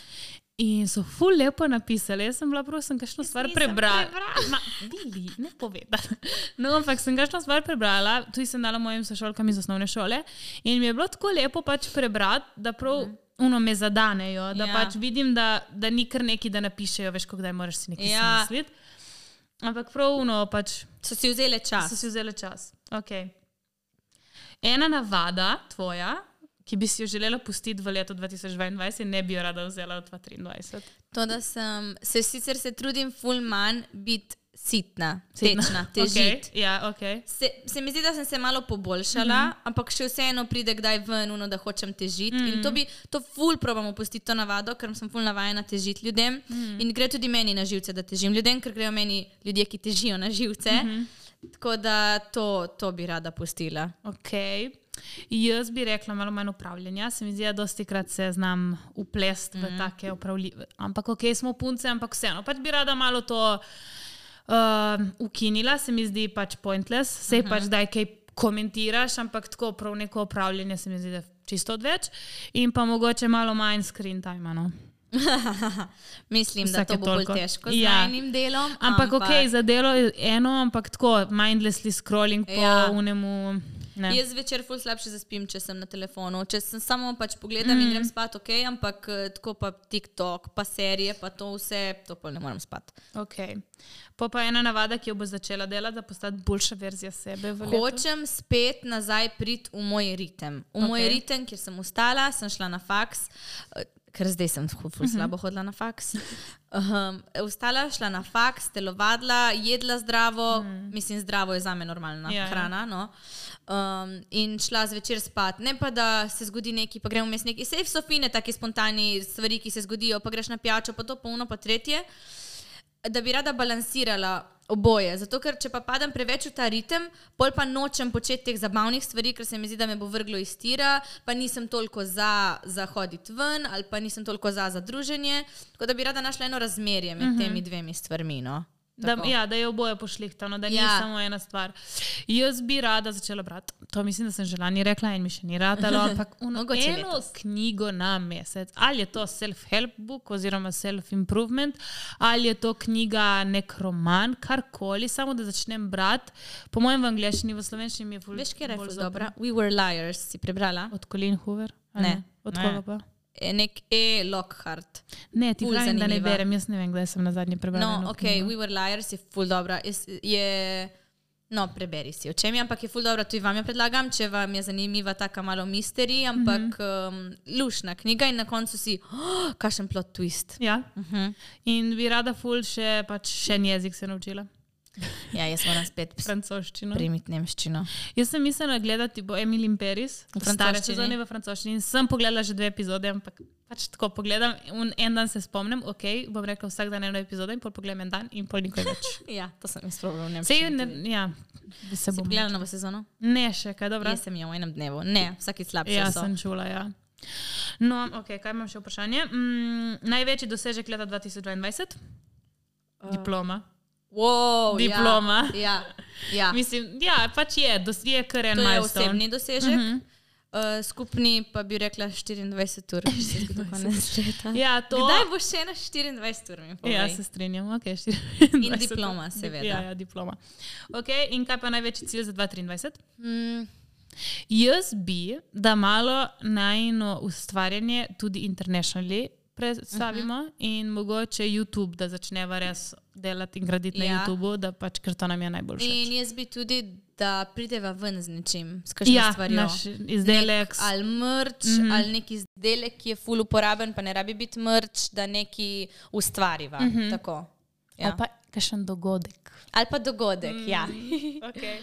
In 0.60 0.88
so 0.88 1.04
ful 1.04 1.38
lepo 1.38 1.68
napisali. 1.68 2.26
Jaz 2.26 2.38
sem 2.38 2.50
bila 2.52 2.64
prav, 2.64 2.82
sem 2.84 3.00
kakšno 3.00 3.24
stvar 3.24 3.48
prebrala. 3.56 4.02
prebrala. 4.12 4.50
Ma, 4.52 4.58
Bili, 4.92 5.30
ne 5.38 5.50
povedati. 5.60 6.16
No, 6.58 6.74
ampak 6.76 7.00
sem 7.00 7.16
kakšno 7.16 7.40
stvar 7.42 7.64
prebrala, 7.64 8.26
tudi 8.34 8.46
sem 8.46 8.62
dala 8.62 8.78
mojim 8.78 9.06
sošolkam 9.08 9.50
iz 9.50 9.58
osnovne 9.58 9.88
šole. 9.88 10.24
In 10.64 10.80
mi 10.80 10.86
je 10.86 10.94
bilo 10.94 11.08
tako 11.08 11.32
lepo 11.32 11.62
pač 11.62 11.88
prebrati, 11.94 12.46
da 12.56 12.74
prav. 12.74 13.08
Uno 13.40 13.60
me 13.60 13.76
zadanejo, 13.76 14.54
da 14.54 14.66
Ja. 14.66 14.74
pač 14.74 14.96
vidim, 14.96 15.34
da, 15.34 15.64
da 15.72 15.90
ni 15.90 16.04
kar 16.06 16.24
neki, 16.24 16.50
da 16.50 16.60
napišejo, 16.60 17.12
veš, 17.12 17.26
kdaj 17.26 17.54
moraš 17.54 17.78
si 17.78 17.92
nekaj 17.92 18.12
ja. 18.12 18.40
misliti. 18.42 18.72
Ampak 19.62 19.92
prav, 19.92 20.16
uno 20.22 20.46
pač 20.52 20.84
So 21.02 21.16
si 21.16 21.30
vzeli 21.32 21.60
čas. 21.60 21.90
So 21.90 21.96
si 21.96 22.08
vzeli 22.08 22.34
čas. 22.34 22.74
Okay. 22.92 23.30
Ena 24.62 24.88
navada 24.88 25.60
tvoja, 25.72 26.18
ki 26.68 26.78
bi 26.78 26.88
si 26.88 27.02
jo 27.02 27.08
želela 27.08 27.40
pustiti 27.40 27.82
v 27.82 27.94
letu 27.96 28.14
2022 28.14 29.02
in 29.02 29.10
ne 29.10 29.24
bi 29.24 29.34
jo 29.34 29.44
rada 29.44 29.66
vzela 29.66 30.00
v 30.00 30.10
2023. 30.12 30.82
To, 31.16 31.26
da 31.26 31.42
sem 31.42 31.96
se 32.04 32.24
sicer 32.24 32.58
se 32.58 32.72
trudim 32.72 33.12
ful 33.12 33.42
manj 33.42 33.84
biti 33.94 34.38
sitna, 34.64 35.22
Sitna. 35.34 35.64
tečna, 35.64 35.86
težiti. 35.96 36.50
Okay. 36.52 36.60
Ja, 36.62 36.90
ok. 36.90 37.24
Se, 37.26 37.50
se 37.66 37.82
mi 37.82 37.92
zdi, 37.92 38.02
da 38.02 38.14
sem 38.14 38.26
se 38.26 38.38
malo 38.38 38.62
poboljšala, 38.62 39.46
mm 39.46 39.50
-hmm. 39.50 39.62
ampak 39.64 39.92
še 39.92 40.08
vseeno 40.08 40.46
pride 40.46 40.76
kdaj 40.76 41.00
ven, 41.08 41.32
uno, 41.32 41.48
da 41.48 41.58
hočem 41.58 41.94
težiti. 41.94 42.36
Mm 42.36 42.40
-hmm. 42.40 42.54
In 42.54 42.64
to 42.64 42.72
bi, 42.72 42.86
to 43.10 43.22
ful 43.22 43.58
probam 43.58 43.86
opustiti, 43.86 44.26
to 44.26 44.34
navado, 44.34 44.76
ker 44.76 44.96
sem 44.96 45.10
ful 45.10 45.22
navajena 45.22 45.64
težiti 45.64 46.06
ljudem. 46.06 46.34
Mm 46.34 46.56
-hmm. 46.56 46.82
In 46.82 46.94
gre 46.94 47.08
tudi 47.08 47.28
meni 47.28 47.54
na 47.54 47.66
živce, 47.66 47.94
da 47.94 48.04
težim 48.04 48.34
ljudem, 48.34 48.62
ker 48.62 48.74
grejo 48.74 48.92
meni 48.92 49.28
ljudje, 49.44 49.66
ki 49.66 49.78
težijo 49.78 50.18
na 50.18 50.32
živce. 50.32 50.72
Mm 50.72 50.90
-hmm. 50.90 51.06
Tako 51.52 51.78
da 51.78 52.20
to, 52.20 52.68
to 52.80 52.92
bi 52.92 53.06
rada 53.06 53.32
pustila. 53.32 53.92
okay. 54.04 54.72
Jaz 55.30 55.72
bi 55.72 55.86
rekla 55.86 56.14
malo 56.14 56.32
manj 56.32 56.50
upravljanja. 56.50 57.12
Se 57.12 57.26
mi 57.26 57.32
zdi, 57.34 57.44
da 57.44 57.54
dosti 57.54 57.86
krat 57.86 58.10
se 58.10 58.32
znam 58.32 58.78
uplesti 58.96 59.58
mm. 59.58 59.62
v 59.62 59.78
take 59.78 60.12
upravljive. 60.12 60.66
Ampak 60.78 61.10
ok, 61.10 61.22
smo 61.36 61.54
punce, 61.54 61.88
ampak 61.88 62.14
vseeno. 62.14 62.44
Pač 62.44 62.58
bi 62.58 62.72
rada 62.72 62.96
malo 62.96 63.22
to 63.22 63.60
uh, 64.50 65.06
ukinila, 65.20 65.78
se 65.78 65.92
mi 65.92 66.08
zdi 66.08 66.28
pač 66.28 66.56
pointless. 66.56 67.28
Sej 67.28 67.40
uh 67.40 67.46
-huh. 67.46 67.50
pač 67.50 67.64
daj 67.64 67.86
kaj 67.86 68.06
komentiraš, 68.36 69.18
ampak 69.18 69.48
tako 69.48 69.72
prav 69.72 69.96
neko 69.96 70.24
upravljanje 70.24 70.78
se 70.78 70.90
mi 70.90 71.00
zdi, 71.00 71.10
da 71.10 71.16
je 71.16 71.24
čisto 71.46 71.74
odveč. 71.74 72.10
In 72.54 72.72
pa 72.72 72.86
mogoče 72.86 73.28
malo 73.28 73.54
manj 73.54 73.84
screen 73.84 74.22
time. 74.22 74.54
No? 74.54 74.72
Mislim, 76.30 76.66
da 76.66 76.72
Vsake 76.72 76.94
to 76.94 77.00
bo 77.00 77.06
bolj 77.06 77.14
toliko. 77.16 77.34
težko 77.34 77.70
z 77.72 77.76
Ja. 77.76 78.06
enim 78.06 78.32
delom. 78.32 78.72
Ampak, 78.80 79.14
ampak 79.14 79.14
ok, 79.14 79.48
za 79.48 79.62
delo 79.62 79.90
je 79.90 80.12
eno, 80.18 80.50
ampak 80.50 80.90
tako 80.90 81.08
mindlessly 81.30 81.92
scrolling 81.92 82.46
po 82.46 82.62
Ja. 82.62 82.90
unemu. 82.92 83.62
Ne. 84.00 84.14
Jaz 84.16 84.32
večer 84.34 84.64
ful 84.64 84.80
slabše 84.80 85.12
zaspim, 85.12 85.44
če 85.50 85.60
sem 85.60 85.80
na 85.80 85.88
telefonu. 85.90 86.46
Če 86.48 86.62
sem 86.64 86.84
samo 86.84 87.12
pač 87.20 87.36
pogledam 87.42 87.76
mm. 87.76 87.84
in 87.84 87.94
grem 87.94 88.06
spat, 88.08 88.38
ok, 88.40 88.52
ampak 88.70 89.10
eh, 89.12 89.26
tako 89.36 89.56
pa 89.60 89.74
TikTok, 89.76 90.54
pa 90.56 90.64
serije, 90.68 91.18
pa 91.20 91.32
to 91.34 91.52
vse, 91.58 91.82
to 92.08 92.16
pa 92.20 92.32
ne 92.32 92.40
morem 92.44 92.62
spati. 92.64 92.96
Okay. 93.20 93.58
Po 94.20 94.30
pa 94.32 94.46
ena 94.48 94.64
navada, 94.64 94.98
ki 95.00 95.12
jo 95.12 95.18
bo 95.20 95.28
začela 95.28 95.68
delati, 95.68 96.00
da 96.00 96.04
postati 96.04 96.40
boljša 96.48 96.76
verzija 96.80 97.12
sebe. 97.12 97.54
Hočem 97.72 98.26
spet 98.28 98.88
nazaj 98.88 99.34
priti 99.38 99.72
v 99.76 99.84
moj 99.92 100.16
ritem. 100.20 100.64
V 100.74 100.80
okay. 100.80 100.88
moj 100.88 101.04
Ok. 101.04 101.12
ritem, 101.16 101.46
kjer 101.48 101.60
sem 101.60 101.80
ustala, 101.80 102.30
sem 102.36 102.52
šla 102.52 102.72
na 102.72 102.80
faks, 102.80 103.28
eh, 103.76 103.88
ker 104.14 104.28
zdaj 104.28 104.50
sem 104.52 104.68
ful, 104.70 104.92
ful 104.94 105.08
slabo 105.08 105.38
hodila 105.38 105.64
na 105.64 105.74
faks. 105.76 106.16
Um, 106.70 107.20
ustala, 107.42 107.88
šla 107.90 108.12
na 108.14 108.22
faks, 108.24 108.70
telovadila, 108.74 109.52
jedla 109.58 110.00
zdravo, 110.00 110.62
mm. 110.62 110.92
mislim, 110.94 111.20
zdravo 111.20 111.54
je 111.54 111.64
za 111.66 111.76
me 111.76 111.86
normalna 111.86 112.30
Ja, 112.30 112.36
ja, 112.36 112.42
ja. 112.44 112.48
hrana. 112.48 112.86
No? 112.86 113.08
Um, 113.68 114.20
in 114.30 114.60
šla 114.60 114.86
zvečer 114.88 115.22
spat. 115.22 115.60
Ne 115.60 115.74
pa, 115.80 115.90
da 115.90 116.30
se 116.30 116.46
zgodi 116.46 116.72
nekaj, 116.72 117.02
pa 117.02 117.10
gremo 117.10 117.28
vmes 117.28 117.46
neki. 117.46 117.66
Sej 117.66 117.86
so 117.90 118.02
fine, 118.06 118.30
take 118.30 118.54
spontane 118.54 119.24
stvari, 119.24 119.60
ki 119.60 119.72
se 119.72 119.82
zgodijo, 119.88 120.20
pa 120.20 120.30
greš 120.30 120.54
na 120.54 120.58
pijačo, 120.58 120.94
pa 120.94 121.04
to, 121.04 121.16
pa 121.16 121.30
uno, 121.30 121.46
pa 121.46 121.58
tretje. 121.58 122.04
Da 123.08 123.22
bi 123.22 123.32
rada 123.32 123.54
balansirala 123.54 124.60
oboje. 124.70 125.18
Zato, 125.18 125.40
ker 125.42 125.58
če 125.60 125.72
pa 125.74 125.82
padem 125.82 126.12
preveč 126.14 126.50
v 126.50 126.54
ta 126.56 126.68
ritem, 126.70 127.08
pol 127.40 127.52
pa 127.56 127.66
nočem 127.66 128.12
početi 128.14 128.52
teh 128.52 128.60
zabavnih 128.60 129.04
stvari, 129.04 129.34
ker 129.34 129.48
se 129.48 129.58
mi 129.58 129.70
zdi, 129.70 129.80
da 129.80 129.88
me 129.90 129.98
bo 129.98 130.10
vrglo 130.12 130.38
iz 130.38 130.54
tira, 130.62 131.00
pa 131.26 131.34
nisem 131.34 131.68
toliko 131.68 132.06
za, 132.06 132.60
za 132.64 132.86
hoditi 132.94 133.34
ven, 133.34 133.66
ali 133.72 133.88
pa 133.90 134.00
nisem 134.00 134.26
toliko 134.26 134.52
za, 134.52 134.70
za 134.70 134.84
druženje. 134.86 135.44
Tako 135.74 135.90
da 135.90 135.96
bi 135.98 136.06
rada 136.06 136.22
našla 136.22 136.46
eno 136.46 136.60
razmerje 136.60 137.16
med 137.16 137.28
uh 137.28 137.34
-huh. 137.34 137.46
temi 137.46 137.62
dvemi 137.62 137.94
stvarmi. 137.94 138.42
No? 138.42 138.64
Da, 139.00 139.16
Tako. 139.16 139.28
ja, 139.28 139.46
da 139.46 139.56
je 139.56 139.68
oboje 139.68 139.96
pošlihtano, 139.96 140.58
da 140.58 140.68
ja. 140.68 140.82
ni 140.84 141.00
samo 141.00 141.20
ena 141.20 141.40
stvar. 141.40 141.72
Jaz 142.28 142.62
bi 142.62 142.82
rada 142.82 143.12
začela 143.12 143.44
brati. 143.44 143.74
To 143.92 144.04
mislim, 144.04 144.28
da 144.28 144.32
sem 144.32 144.46
že 144.46 144.58
lani 144.58 144.84
rekla 144.84 145.14
in 145.16 145.24
mi 145.24 145.30
še 145.30 145.48
ni 145.48 145.58
ratalo, 145.58 146.00
ampak 146.00 146.36
eno 146.42 146.62
letos. 146.62 147.32
knjigo 147.34 147.92
na 147.92 148.20
mesec. 148.20 148.70
Ali 148.76 149.00
je 149.00 149.06
to 149.06 149.24
self-help 149.24 149.92
book 149.98 150.32
oziroma 150.32 150.72
self-improvement, 150.72 151.76
ali 152.20 152.48
je 152.48 152.54
to 152.54 152.74
knjiga 152.74 153.44
nek 153.44 153.74
roman, 153.78 154.36
karkoli, 154.36 155.08
samo 155.08 155.34
da 155.34 155.44
začnem 155.44 155.90
brati. 155.90 156.32
Po 156.70 156.80
mojem 156.80 157.02
v 157.02 157.06
angleščini, 157.06 157.54
v 157.54 157.64
slovenščini 157.64 158.16
je 158.16 158.20
ful, 158.20 158.36
Veš, 158.36 158.54
kje 158.54 158.68
je 158.68 158.78
dobra? 158.96 159.32
We 159.38 159.54
were 159.54 159.72
liars, 159.72 160.18
si 160.30 160.38
prebrala? 160.38 160.90
Od 160.94 161.06
Colin 161.06 161.38
Hoover? 161.38 161.72
A 161.94 162.02
Ne. 162.02 162.24
Od 162.44 162.54
Ne. 162.54 162.64
koga 162.64 162.82
pa? 162.82 163.19
E, 163.42 163.54
nek 163.54 163.82
E. 163.90 164.24
Lockhart. 164.24 165.04
Ne, 165.32 165.54
ti 165.54 165.68
pravim, 165.70 166.00
da 166.00 166.08
ne 166.08 166.20
berem, 166.20 166.52
jaz 166.52 166.68
ne 166.68 166.78
vem, 166.78 166.92
kdaj 166.92 167.06
sem 167.14 167.24
na 167.24 167.32
zadnje 167.32 167.58
prebrala. 167.58 168.02
No, 168.02 168.12
ok, 168.12 168.24
knjigo. 168.26 168.50
We 168.50 168.58
were 168.60 168.74
liars 168.74 169.14
je 169.14 169.20
ful 169.34 169.48
dobra. 169.48 169.80
Je, 169.86 170.20
je, 170.24 170.90
no, 171.56 171.68
preberi 171.76 172.12
si 172.14 172.30
o 172.30 172.34
čem 172.34 172.56
je, 172.56 172.62
ampak 172.62 172.84
je 172.84 172.92
ful 172.92 173.06
dobra. 173.06 173.24
Tudi 173.24 173.42
vam 173.44 173.58
jo 173.58 173.64
predlagam, 173.64 174.12
če 174.12 174.28
vam 174.34 174.56
je 174.60 174.66
zanimiva 174.68 175.16
taka 175.18 175.42
malo 175.46 175.66
misteri, 175.66 176.26
ampak 176.28 176.62
mm 176.62 176.72
-hmm. 176.78 177.08
um, 177.08 177.58
lušna 177.60 177.96
knjiga 177.96 178.28
in 178.28 178.36
na 178.36 178.46
koncu 178.46 178.78
si, 178.78 179.00
oh, 179.12 179.54
kakšen 179.58 179.88
plot 179.88 180.18
twist. 180.20 180.58
Ja. 180.60 180.84
Uh 180.96 181.04
-huh. 181.12 181.34
In 181.66 181.96
bi 181.96 182.10
rada 182.10 182.34
ful 182.34 182.64
še, 182.64 183.04
pač 183.08 183.28
še 183.28 183.56
en 183.56 183.66
jezik 183.66 183.96
se 183.96 184.08
naučila. 184.08 184.46
Ja, 185.38 185.46
jaz 185.46 185.66
moram 185.66 185.86
spet 185.86 186.14
Francoščino. 186.18 186.96
primiti 186.96 187.32
nemščino. 187.32 187.86
Jaz 188.16 188.30
sem 188.30 188.44
mislila 188.44 188.80
gledati 188.80 189.22
bo 189.22 189.36
Paris, 189.80 190.26
V 190.36 190.42
stare 190.44 190.82
sezone 190.82 191.18
v 191.18 191.26
francoščini. 191.26 191.76
In 191.76 191.82
sem 191.82 192.08
pogledala 192.08 192.44
že 192.44 192.54
dve 192.54 192.68
epizode, 192.68 193.10
ampak 193.10 193.42
pač 193.70 193.88
tako 193.88 194.10
pogledam. 194.10 194.56
En 194.98 195.14
dan 195.16 195.28
se 195.28 195.42
spomnim, 195.42 195.84
ok, 195.86 196.28
bom 196.30 196.44
rekla 196.46 196.70
vsak 196.70 196.90
dan 196.90 197.04
eno 197.04 197.20
epizodo 197.20 197.54
in 197.54 197.60
pol 197.60 197.72
pogledam 197.72 198.02
en 198.02 198.10
dan 198.10 198.30
in 198.32 198.48
pol 198.48 198.62
nikoli 198.62 198.86
več. 198.86 199.06
Ja, 199.40 199.52
to 199.62 199.68
sem 199.68 199.82
jaz 199.86 200.00
problem 200.02 200.32
v 200.34 200.44
Sej, 200.44 200.64
nemščini. 200.70 200.78
ne, 200.78 200.88
tudi. 200.88 201.12
ja, 201.12 201.28
bi 201.90 201.96
se 201.96 202.12
bom. 202.12 202.24
pogledala 202.24 202.50
novo 202.50 202.66
sezono? 202.66 203.06
Ne, 203.20 203.50
še 203.54 203.74
kaj 203.78 203.90
dobro. 203.94 204.10
Jaz 204.10 204.26
sem 204.26 204.36
jo 204.36 204.50
v 204.50 204.58
enem 204.58 204.74
dnevu. 204.74 205.04
Ne, 205.06 205.36
vsaki 205.40 205.64
slabši 205.66 205.94
Ja, 206.00 206.10
so. 206.12 206.26
sem 206.26 206.36
čula, 206.36 206.66
ja. 206.66 206.88
No, 207.80 208.08
ok, 208.20 208.34
kaj 208.42 208.52
imam 208.56 208.68
še 208.68 208.80
vprašanje? 208.82 209.26
Mm, 209.30 210.00
največji 210.08 210.48
dosežek 210.50 210.88
leta 210.90 211.06
2022? 211.06 212.00
Uh. 213.04 213.12
Diploma. 213.14 213.62
Wow, 214.12 214.78
Diploma. 214.78 215.50
Ja, 215.54 215.60
ja, 215.62 215.84
ja. 216.34 216.52
Mislim, 216.54 216.98
ja, 217.02 217.30
pač 217.36 217.58
je, 217.58 217.86
je 218.04 218.24
kar 218.24 218.46
en 218.46 218.58
milestone. 218.58 219.06
osebni 219.06 219.30
dosežek. 219.30 219.76
Mhm. 219.76 220.00
Uh, 220.50 220.82
skupni 220.82 221.44
pa 221.54 221.62
bi 221.64 221.78
rekla 221.78 222.08
24 222.10 222.96
ur, 222.98 223.04
če 223.06 223.22
se 223.22 223.40
zgodi 223.44 223.68
konec 223.70 224.08
leta. 224.18 224.54
Ja, 224.58 224.80
to. 224.82 224.98
Kdaj 224.98 225.28
bo 225.30 225.38
še 225.38 225.62
na 225.68 225.76
24 225.78 226.56
ur? 226.56 226.64
Ja, 226.90 227.04
se 227.14 227.24
strinjam. 227.24 227.70
Okay, 227.78 227.94
In 228.58 228.74
diploma, 228.82 229.28
seveda. 229.30 229.62
Ja, 229.68 229.84
ja, 229.92 229.94
diploma. 229.94 230.34
Okay, 230.90 231.28
in 231.38 231.46
kaj 231.46 231.60
pa 231.62 231.70
največji 231.70 232.10
cilj 232.10 232.32
za 232.32 232.34
2023? 232.34 232.98
Mm, 233.22 233.68
Jaz 234.50 234.94
bi, 234.94 235.38
da 235.54 235.76
malo 235.76 236.28
najno 236.42 237.20
ustvarjanje 237.22 238.08
tudi 238.18 238.40
internationally 238.50 239.28
predstavimo 239.60 240.34
uh 240.34 240.48
-huh. 240.48 240.52
in 240.58 240.88
mogoče 240.88 241.44
YouTube, 241.44 241.96
da 241.96 242.10
začneva 242.10 242.60
res 242.60 242.94
delati 243.16 243.60
in 243.60 243.66
graditi 243.66 244.00
ja. 244.00 244.14
na. 244.14 244.26
YouTubu, 244.26 244.58
da 244.58 244.72
pač, 244.72 245.00
ker 245.00 245.14
to 245.14 245.28
nam 245.28 245.42
je 245.42 245.50
najbolj 245.50 245.78
všeč. 245.78 245.92
in 245.92 246.14
jaz 246.14 246.34
bi 246.34 246.46
tudi, 246.46 246.96
da 247.18 247.46
prideva 247.56 247.92
ven 247.92 248.22
z 248.22 248.28
nečim, 248.28 248.84
s 248.86 248.94
kakšno 248.94 249.16
Ja, 249.16 249.32
stvarjo. 249.34 249.56
naš 249.56 249.86
izdelek. 250.08 250.70
Nek, 250.70 250.76
ali 250.82 251.04
mrč, 251.04 251.64
mm 251.66 251.70
-hmm. 251.70 251.94
ali 251.94 252.12
neki 252.12 252.34
izdelek, 252.34 252.98
ki 252.98 253.10
je 253.10 253.16
ful 253.16 253.42
uporaben, 253.42 253.94
pa 253.94 254.02
ne 254.02 254.14
rabi 254.14 254.34
biti 254.34 254.60
mrč, 254.60 255.10
da 255.12 255.28
neki 255.28 255.88
ustvariva. 256.12 256.80
Mm 256.80 256.92
-hmm. 256.92 257.10
Tako. 257.10 257.32
Ja. 257.32 257.46
Ja. 257.98 258.06
Ali 258.08 258.18
pa 258.18 258.26
kakšen 258.52 258.86
dogodek. 258.86 259.52
Ali 259.72 259.86
pa 259.92 260.00
dogodek, 260.00 260.56
mm. 260.56 260.68
ja. 260.68 260.88
Okay. 261.50 261.78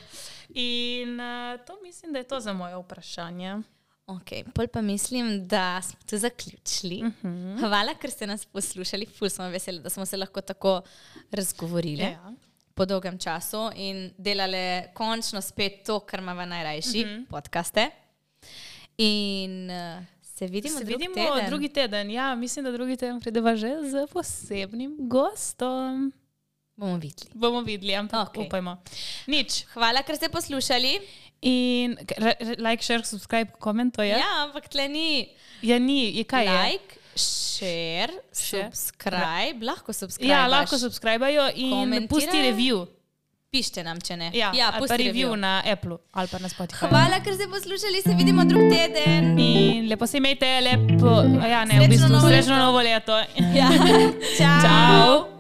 In 0.55 1.21
uh, 1.21 1.67
to 1.67 1.79
mislim, 1.83 2.13
da 2.13 2.19
je 2.19 2.25
to 2.25 2.41
za 2.41 2.53
moje 2.53 2.77
vprašanje. 2.77 3.63
Ok, 4.07 4.31
pol 4.55 4.69
pa 4.71 4.81
mislim, 4.83 5.47
da 5.49 5.83
smo 5.83 5.99
tu 6.11 6.19
zaključili. 6.19 7.03
Uh 7.03 7.13
-huh. 7.23 7.59
Hvala, 7.61 7.95
ker 7.95 8.11
ste 8.11 8.27
nas 8.27 8.45
poslušali. 8.45 9.07
Ful 9.07 9.29
smo 9.29 9.49
veseli, 9.49 9.81
da 9.81 9.91
smo 9.91 10.07
se 10.07 10.17
lahko 10.17 10.41
tako 10.41 10.83
razgovorili 11.31 12.03
Ja. 12.03 12.33
po 12.75 12.85
dolgem 12.85 13.19
času 13.19 13.71
in 13.75 14.11
delali 14.19 14.83
končno 14.95 15.41
spet 15.41 15.73
to, 15.87 16.01
kar 16.01 16.21
imamo 16.21 16.45
najrajši, 16.45 17.05
uh 17.05 17.11
-huh. 17.11 17.27
podcaste. 17.27 17.91
In 18.99 19.71
uh, 19.71 20.05
se 20.23 20.47
vidimo, 20.47 20.79
Se 20.79 20.85
drug 20.85 20.99
vidimo 21.01 21.15
teden. 21.15 21.47
drugi 21.47 21.69
teden. 21.69 22.11
Ja, 22.11 22.35
mislim, 22.35 22.65
da 22.65 22.73
drugi 22.73 22.97
teden 22.97 23.21
prideva 23.21 23.57
že 23.57 23.69
z 23.83 24.07
posebnim 24.13 24.97
gostom. 24.99 26.13
Bomo 26.77 26.97
videli. 26.97 27.31
Bomo 27.35 27.61
videli, 27.61 27.95
ampak 27.95 28.35
okay. 28.35 28.47
Upajmo. 28.47 28.77
Nič. 29.27 29.65
Hvala, 29.67 30.03
ker 30.03 30.17
ste 30.17 30.29
poslušali. 30.29 31.01
In 31.47 31.95
like, 32.59 32.83
share, 32.83 33.05
subscribe, 33.07 33.53
comment, 33.63 33.95
to 33.95 34.03
je. 34.03 34.17
Ja, 34.17 34.19
ja 34.19 34.45
ampak 34.49 34.67
tle 34.73 34.89
ni. 34.91 35.29
ja 35.63 35.79
ni, 35.79 36.17
je 36.19 36.25
kaj 36.27 36.47
je. 36.47 36.57
Like, 36.73 36.99
share, 37.17 38.13
Share. 38.35 38.69
subscribe, 38.73 39.63
lahko 39.65 39.93
subscribe. 39.93 40.29
Ja, 40.29 40.47
lahko 40.51 40.79
subscribejo 40.79 41.49
in 41.55 42.09
pusti 42.11 42.43
review. 42.51 42.87
Pišite 43.51 43.85
nam, 43.87 44.01
če 44.03 44.17
ne. 44.19 44.31
Ja, 44.35 44.51
ja 44.53 44.73
ali 44.75 44.89
pa 44.91 44.99
review 44.99 45.37
na 45.39 45.61
Apple 45.65 45.97
ali 46.13 46.29
pa 46.29 46.41
na 46.43 46.51
Spotify. 46.51 46.91
Hvala, 46.91 47.23
ker 47.25 47.39
ste 47.39 47.47
poslušali, 47.49 48.03
se 48.03 48.17
vidimo 48.19 48.45
drug 48.45 48.67
teden. 48.73 49.39
In 49.39 49.87
lepo 49.89 50.07
se 50.07 50.19
imejte, 50.19 50.51
lepo, 50.67 51.23
ja, 51.47 51.63
ne, 51.65 51.79
v 51.79 51.87
Srečno 51.87 51.95
bistvu 51.95 52.13
novo 52.13 52.29
srečno 52.29 52.59
leto. 52.59 52.67
novo 52.67 52.85
leto. 52.85 53.23
Ja. 53.55 53.71
Čau. 54.39 54.61
Ciao. 54.67 55.36